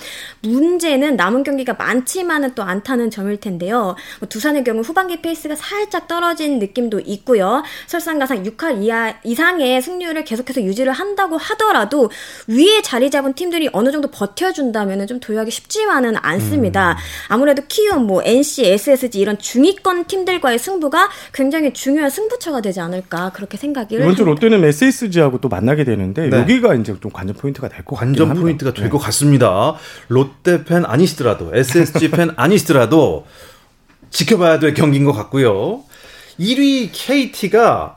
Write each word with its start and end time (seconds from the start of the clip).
문제는 0.43 1.15
남은 1.17 1.43
경기가 1.43 1.73
많지만은 1.73 2.55
또 2.55 2.63
않다는 2.63 3.11
점일 3.11 3.37
텐데요. 3.39 3.95
뭐 4.19 4.29
두산의 4.29 4.63
경우 4.63 4.81
후반기 4.81 5.21
페이스가 5.21 5.55
살짝 5.55 6.07
떨어진 6.07 6.59
느낌도 6.59 7.01
있고요. 7.05 7.63
설상가상 7.87 8.45
6할 8.51 8.67
6할 8.67 8.83
이하, 8.83 9.13
이상의 9.23 9.81
승률을 9.81 10.23
계속해서 10.23 10.61
유지를 10.61 10.93
한다고 10.93 11.37
하더라도 11.37 12.09
위에 12.47 12.81
자리 12.81 13.09
잡은 13.09 13.33
팀들이 13.33 13.69
어느 13.71 13.91
정도 13.91 14.09
버텨준다면 14.09 15.07
좀 15.07 15.19
도약이 15.19 15.51
쉽지만은 15.51 16.15
않습니다. 16.17 16.91
음. 16.91 16.95
아무래도 17.29 17.63
키움, 17.67 18.07
뭐 18.07 18.21
NC, 18.23 18.65
SSG 18.65 19.19
이런 19.19 19.37
중위권 19.37 20.05
팀들과의 20.05 20.59
승부가 20.59 21.09
굉장히 21.33 21.73
중요한 21.73 22.09
승부처가 22.09 22.61
되지 22.61 22.79
않을까 22.79 23.31
그렇게 23.33 23.57
생각이 23.57 23.95
이번 23.95 24.15
주 24.15 24.23
롯데는 24.23 24.63
SSG하고 24.63 25.39
또 25.39 25.49
만나게 25.49 25.83
되는데 25.83 26.29
네. 26.29 26.37
여기가 26.39 26.75
이제 26.75 26.95
좀 26.99 27.11
관전 27.11 27.35
포인트가 27.35 27.69
될 27.69 27.83
것 27.85 27.95
같아요. 27.95 28.15
관전 28.27 28.41
포인트가 28.41 28.73
될 28.73 28.86
것 28.86 28.99
네. 28.99 29.05
같습니다. 29.05 29.75
롯데 30.07 30.63
팬 30.63 30.85
아니시더라도 30.85 31.51
SSG 31.53 32.11
팬 32.11 32.31
아니시더라도 32.35 33.25
지켜봐야 34.09 34.59
될 34.59 34.73
경기인 34.73 35.05
것 35.05 35.13
같고요. 35.13 35.83
1위 36.39 36.89
KT가 36.93 37.96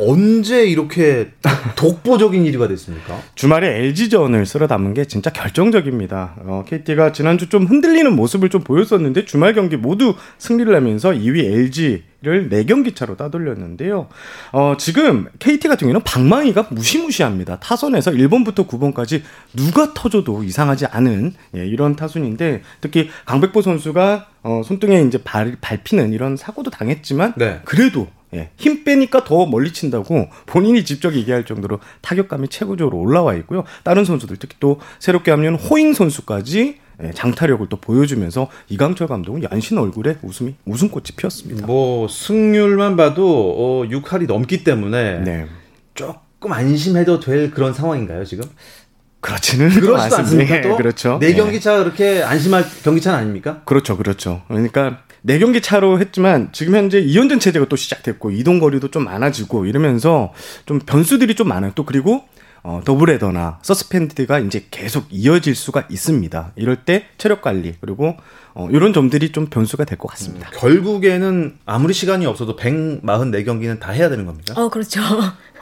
언제 0.00 0.66
이렇게 0.66 1.30
독보적인 1.76 2.44
1위가 2.44 2.68
됐습니까? 2.68 3.20
주말에 3.34 3.78
LG전을 3.78 4.46
쓸어 4.46 4.66
담은 4.66 4.94
게 4.94 5.04
진짜 5.04 5.30
결정적입니다. 5.30 6.36
어, 6.44 6.64
KT가 6.66 7.12
지난주 7.12 7.48
좀 7.48 7.66
흔들리는 7.66 8.14
모습을 8.14 8.48
좀 8.48 8.62
보였었는데 8.62 9.24
주말 9.24 9.54
경기 9.54 9.76
모두 9.76 10.14
승리를 10.38 10.74
하면서 10.74 11.10
2위 11.10 11.44
LG를 11.44 12.48
4경기 12.50 12.94
차로 12.94 13.16
따돌렸는데요. 13.16 14.08
어, 14.52 14.74
지금 14.78 15.26
KT 15.38 15.68
같은 15.68 15.86
경우는 15.86 16.02
방망이가 16.02 16.68
무시무시합니다. 16.70 17.58
타선에서 17.60 18.12
1번부터 18.12 18.66
9번까지 18.66 19.22
누가 19.54 19.92
터져도 19.94 20.44
이상하지 20.44 20.86
않은 20.86 21.34
예, 21.56 21.66
이런 21.66 21.96
타순인데 21.96 22.62
특히 22.80 23.10
강백보 23.26 23.62
선수가 23.62 24.28
어, 24.42 24.62
손등에 24.64 25.02
이제 25.02 25.18
발, 25.22 25.56
밟히는 25.60 26.12
이런 26.12 26.36
사고도 26.36 26.70
당했지만 26.70 27.34
네. 27.36 27.60
그래도 27.64 28.08
예, 28.34 28.50
힘 28.56 28.84
빼니까 28.84 29.24
더 29.24 29.46
멀리 29.46 29.72
친다고 29.72 30.28
본인이 30.46 30.84
직접 30.84 31.14
얘기할 31.14 31.44
정도로 31.44 31.80
타격감이 32.00 32.48
최고적으로 32.48 32.98
올라와 32.98 33.34
있고요. 33.36 33.64
다른 33.82 34.04
선수들 34.04 34.36
특히 34.36 34.56
또 34.60 34.80
새롭게 34.98 35.30
합류한 35.30 35.56
호잉 35.56 35.94
선수까지 35.94 36.78
예, 37.02 37.12
장타력을 37.12 37.66
또 37.68 37.76
보여주면서 37.76 38.48
이강철 38.68 39.08
감독은 39.08 39.42
연신 39.50 39.78
얼굴에 39.78 40.18
웃음이 40.22 40.54
웃음꽃이 40.66 41.04
피었습니다. 41.16 41.66
뭐 41.66 42.06
승률만 42.08 42.96
봐도 42.96 43.54
어, 43.56 43.88
6할이 43.88 44.26
넘기 44.26 44.64
때문에 44.64 45.20
네. 45.20 45.46
조금 45.94 46.52
안심해도 46.52 47.20
될 47.20 47.50
그런 47.50 47.72
상황인가요 47.72 48.24
지금? 48.24 48.44
그렇지는 49.20 49.68
그렇지도 49.70 50.16
않습니까? 50.16 50.60
또 50.62 50.76
그렇죠. 50.76 51.18
네 51.20 51.34
경기차 51.34 51.78
그렇게 51.78 52.22
안심할 52.22 52.64
경기차는 52.82 53.18
아닙니까? 53.18 53.62
그렇죠, 53.64 53.96
그렇죠. 53.96 54.42
그러니까 54.48 55.02
네 55.22 55.38
경기 55.38 55.60
차로 55.60 56.00
했지만 56.00 56.48
지금 56.52 56.74
현재 56.76 57.02
2연전 57.02 57.40
체제가 57.40 57.66
또 57.68 57.76
시작됐고 57.76 58.30
이동 58.30 58.58
거리도 58.58 58.90
좀 58.90 59.04
많아지고 59.04 59.66
이러면서 59.66 60.32
좀 60.66 60.78
변수들이 60.78 61.34
좀 61.34 61.48
많아요. 61.48 61.72
또 61.74 61.84
그리고 61.84 62.24
어, 62.62 62.82
더블헤더나 62.84 63.60
서스펜드가 63.62 64.38
이제 64.40 64.66
계속 64.70 65.06
이어질 65.10 65.54
수가 65.54 65.86
있습니다. 65.90 66.52
이럴 66.56 66.76
때 66.84 67.06
체력 67.16 67.40
관리 67.40 67.74
그리고 67.80 68.16
어, 68.52 68.68
이런 68.70 68.92
점들이 68.92 69.32
좀 69.32 69.46
변수가 69.46 69.84
될 69.84 69.96
것 69.96 70.08
같습니다. 70.08 70.50
음, 70.50 70.52
결국에는 70.58 71.58
아무리 71.64 71.94
시간이 71.94 72.26
없어도 72.26 72.56
144경기는 72.56 73.80
다 73.80 73.92
해야 73.92 74.08
되는 74.10 74.26
겁니까? 74.26 74.54
어, 74.56 74.68
그렇죠. 74.68 75.00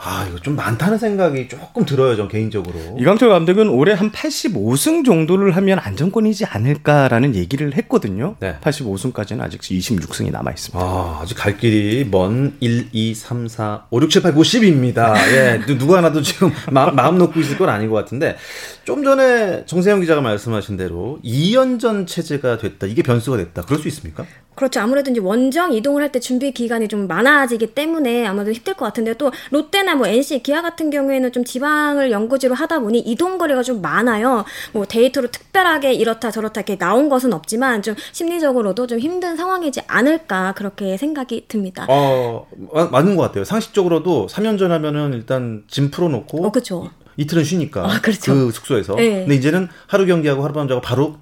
아, 0.00 0.26
이거 0.28 0.38
좀 0.38 0.54
많다는 0.54 0.96
생각이 0.98 1.48
조금 1.48 1.84
들어요, 1.84 2.16
전 2.16 2.28
개인적으로. 2.28 2.96
이강철 2.98 3.28
감독은 3.28 3.68
올해 3.68 3.92
한 3.92 4.12
85승 4.12 5.04
정도를 5.04 5.56
하면 5.56 5.78
안정권이지 5.78 6.44
않을까라는 6.44 7.34
얘기를 7.34 7.74
했거든요. 7.76 8.36
네. 8.40 8.56
85승까지는 8.62 9.40
아직 9.40 9.60
26승이 9.60 10.30
남아 10.30 10.52
있습니다. 10.52 10.78
아, 10.78 11.18
아직 11.22 11.34
갈 11.34 11.58
길이 11.58 12.06
먼 12.08 12.56
1, 12.60 12.90
2, 12.92 13.14
3, 13.14 13.48
4, 13.48 13.86
5, 13.90 14.00
6, 14.02 14.10
7, 14.10 14.22
8, 14.22 14.34
9, 14.34 14.40
10입니다. 14.42 15.16
예, 15.32 15.60
누구 15.66 15.96
하나도 15.96 16.22
지금 16.22 16.52
마, 16.70 16.90
마음 16.90 17.18
놓고 17.18 17.40
있을 17.40 17.58
건 17.58 17.68
아닌 17.68 17.90
것 17.90 17.96
같은데 17.96 18.36
좀 18.84 19.02
전에 19.02 19.64
정세영 19.66 20.00
기자가 20.00 20.20
말씀하신 20.20 20.76
대로 20.76 21.18
2연전 21.24 22.06
체제가 22.06 22.58
됐다. 22.58 22.86
이게 22.86 23.02
변수가 23.02 23.36
됐다. 23.38 23.62
그럴 23.62 23.80
수 23.80 23.88
있습니까? 23.88 24.24
그렇죠. 24.58 24.80
아무래도 24.80 25.10
이제 25.12 25.20
원정 25.20 25.72
이동을 25.72 26.02
할 26.02 26.10
때 26.10 26.18
준비 26.18 26.50
기간이 26.52 26.88
좀 26.88 27.06
많아지기 27.06 27.74
때문에 27.74 28.26
아마도 28.26 28.50
힘들 28.50 28.74
것 28.74 28.86
같은데 28.86 29.14
또 29.14 29.30
롯데나 29.50 29.94
뭐 29.94 30.06
NC, 30.08 30.42
기아 30.42 30.62
같은 30.62 30.90
경우에는 30.90 31.30
좀 31.32 31.44
지방을 31.44 32.10
연구지로 32.10 32.54
하다 32.54 32.80
보니 32.80 32.98
이동 32.98 33.38
거리가 33.38 33.62
좀 33.62 33.80
많아요. 33.82 34.44
뭐 34.72 34.84
데이터로 34.84 35.30
특별하게 35.30 35.92
이렇다 35.92 36.30
저렇다 36.32 36.62
이렇게 36.62 36.76
나온 36.76 37.08
것은 37.08 37.32
없지만 37.32 37.82
좀 37.82 37.94
심리적으로도 38.12 38.86
좀 38.88 38.98
힘든 38.98 39.36
상황이지 39.36 39.82
않을까 39.86 40.54
그렇게 40.56 40.96
생각이 40.96 41.44
듭니다. 41.46 41.86
어, 41.88 42.46
맞는 42.90 43.14
것 43.16 43.22
같아요. 43.22 43.44
상식적으로도 43.44 44.26
3연전 44.28 44.68
하면은 44.70 45.12
일단 45.12 45.62
짐 45.68 45.90
풀어놓고 45.92 46.46
어, 46.46 46.50
그렇죠. 46.50 46.90
이틀은 47.16 47.44
쉬니까 47.44 47.84
아, 47.84 48.00
그렇죠. 48.00 48.32
그 48.32 48.50
숙소에서. 48.50 48.94
네. 48.96 49.20
근데 49.20 49.34
이제는 49.36 49.68
하루 49.86 50.06
경기하고 50.06 50.42
하룻밤 50.42 50.66
자고 50.68 50.80
바로 50.80 51.16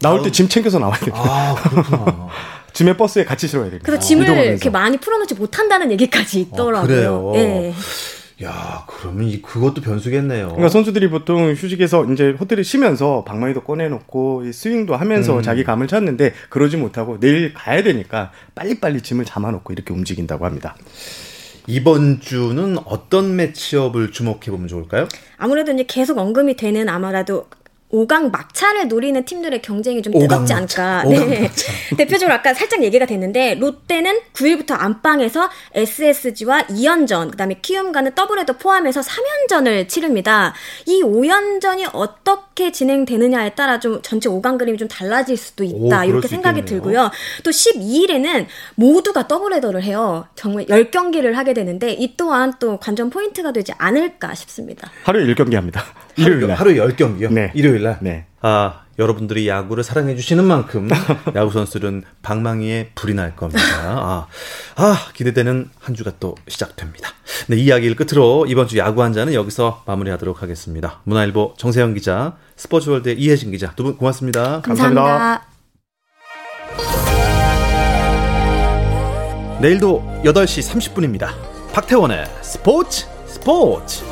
나올 0.00 0.22
때 0.22 0.30
짐 0.32 0.48
챙겨서 0.48 0.78
나와야 0.80 0.98
돼요. 0.98 1.14
아, 1.16 1.54
그렇구나. 1.54 2.28
짐에 2.72 2.96
버스에 2.96 3.24
같이 3.24 3.48
실어야 3.48 3.66
됩니다. 3.66 3.84
그래서 3.84 4.00
짐을 4.02 4.30
아, 4.30 4.42
이렇게 4.42 4.70
많이 4.70 4.98
풀어놓지 4.98 5.34
못한다는 5.34 5.90
얘기까지 5.92 6.40
있더라고요. 6.40 6.78
아, 6.78 6.82
그래요. 6.86 7.30
네. 7.34 7.74
야, 8.42 8.84
그러면 8.88 9.28
이 9.28 9.40
그것도 9.40 9.82
변수겠네요. 9.82 10.46
그러니까 10.46 10.68
선수들이 10.68 11.10
보통 11.10 11.52
휴식에서 11.52 12.06
이제 12.06 12.30
호텔에 12.38 12.62
쉬면서 12.62 13.24
방망이도 13.24 13.62
꺼내놓고 13.62 14.50
스윙도 14.52 14.96
하면서 14.96 15.36
음. 15.36 15.42
자기 15.42 15.62
감을 15.62 15.86
찾는데 15.86 16.32
그러지 16.48 16.76
못하고 16.76 17.20
내일 17.20 17.54
가야 17.54 17.82
되니까 17.82 18.32
빨리빨리 18.54 19.02
짐을 19.02 19.24
잡아놓고 19.24 19.72
이렇게 19.72 19.92
움직인다고 19.92 20.44
합니다. 20.44 20.76
이번 21.68 22.20
주는 22.20 22.76
어떤 22.84 23.36
매치업을 23.36 24.10
주목해 24.10 24.46
보면 24.46 24.66
좋을까요? 24.66 25.06
아무래도 25.36 25.70
이제 25.72 25.84
계속 25.86 26.18
언급이 26.18 26.56
되는 26.56 26.88
아마라도 26.88 27.46
5강 27.92 28.30
막차를 28.30 28.88
노리는 28.88 29.22
팀들의 29.24 29.60
경쟁이 29.60 30.00
좀 30.02 30.18
뜨겁지 30.18 30.52
않을까. 30.52 31.04
네. 31.04 31.50
대표적으로 31.96 32.34
아까 32.34 32.54
살짝 32.54 32.82
얘기가 32.82 33.04
됐는데 33.04 33.56
롯데는 33.56 34.20
9일부터 34.32 34.72
안방에서 34.78 35.50
SSG와 35.74 36.62
2연전, 36.68 37.30
그다음에 37.32 37.58
키움과는 37.60 38.14
더블헤더 38.14 38.54
포함해서 38.54 39.02
3연전을 39.02 39.88
치릅니다. 39.88 40.54
이 40.86 41.02
5연전이 41.02 41.90
어떻게 41.92 42.72
진행되느냐에 42.72 43.50
따라 43.50 43.78
좀 43.78 44.00
전체 44.02 44.28
5강 44.30 44.58
그림이 44.58 44.78
좀 44.78 44.88
달라질 44.88 45.36
수도 45.36 45.62
있다. 45.62 46.00
오, 46.00 46.04
이렇게 46.04 46.28
생각이 46.28 46.60
있겠네요. 46.60 46.82
들고요. 46.82 47.10
또 47.44 47.50
12일에는 47.50 48.46
모두가 48.76 49.28
더블헤더를 49.28 49.82
해요. 49.82 50.26
정말 50.34 50.64
10경기를 50.66 51.32
하게 51.34 51.52
되는데 51.52 51.92
이 51.92 52.16
또한 52.16 52.54
또 52.58 52.78
관전 52.78 53.10
포인트가 53.10 53.52
되지 53.52 53.72
않을까 53.76 54.34
싶습니다. 54.34 54.90
하루에 55.04 55.26
1경기 55.26 55.54
합니다. 55.54 55.84
일요일 56.16 56.46
날. 56.46 56.56
하루 56.56 56.72
10경기요? 56.72 57.32
네. 57.32 57.50
일요일 57.54 57.82
날? 57.82 57.98
네. 58.00 58.26
아, 58.40 58.80
여러분들이 58.98 59.48
야구를 59.48 59.82
사랑해 59.84 60.14
주시는 60.16 60.44
만큼 60.44 60.88
야구 61.34 61.50
선수들은 61.52 62.02
방망이에 62.22 62.90
불이 62.94 63.14
날 63.14 63.34
겁니다. 63.34 63.62
아, 63.80 64.26
아 64.76 64.96
기대되는 65.14 65.70
한 65.80 65.94
주가 65.94 66.12
또 66.20 66.34
시작됩니다. 66.48 67.10
네, 67.48 67.56
이야기를 67.56 67.96
끝으로 67.96 68.44
이번 68.46 68.68
주 68.68 68.76
야구 68.78 69.02
한 69.02 69.12
잔은 69.12 69.32
여기서 69.32 69.84
마무리하도록 69.86 70.42
하겠습니다. 70.42 71.00
문화일보 71.04 71.54
정세영 71.56 71.94
기자, 71.94 72.36
스포츠월드의 72.56 73.18
이혜진 73.18 73.50
기자 73.50 73.72
두 73.74 73.84
분 73.84 73.96
고맙습니다. 73.96 74.60
감사합니다. 74.60 75.02
감사합니다. 75.02 75.46
내일도 79.60 80.02
8시 80.24 80.92
30분입니다. 80.92 81.28
박태원의 81.72 82.26
스포츠 82.42 83.06
스포츠 83.26 84.02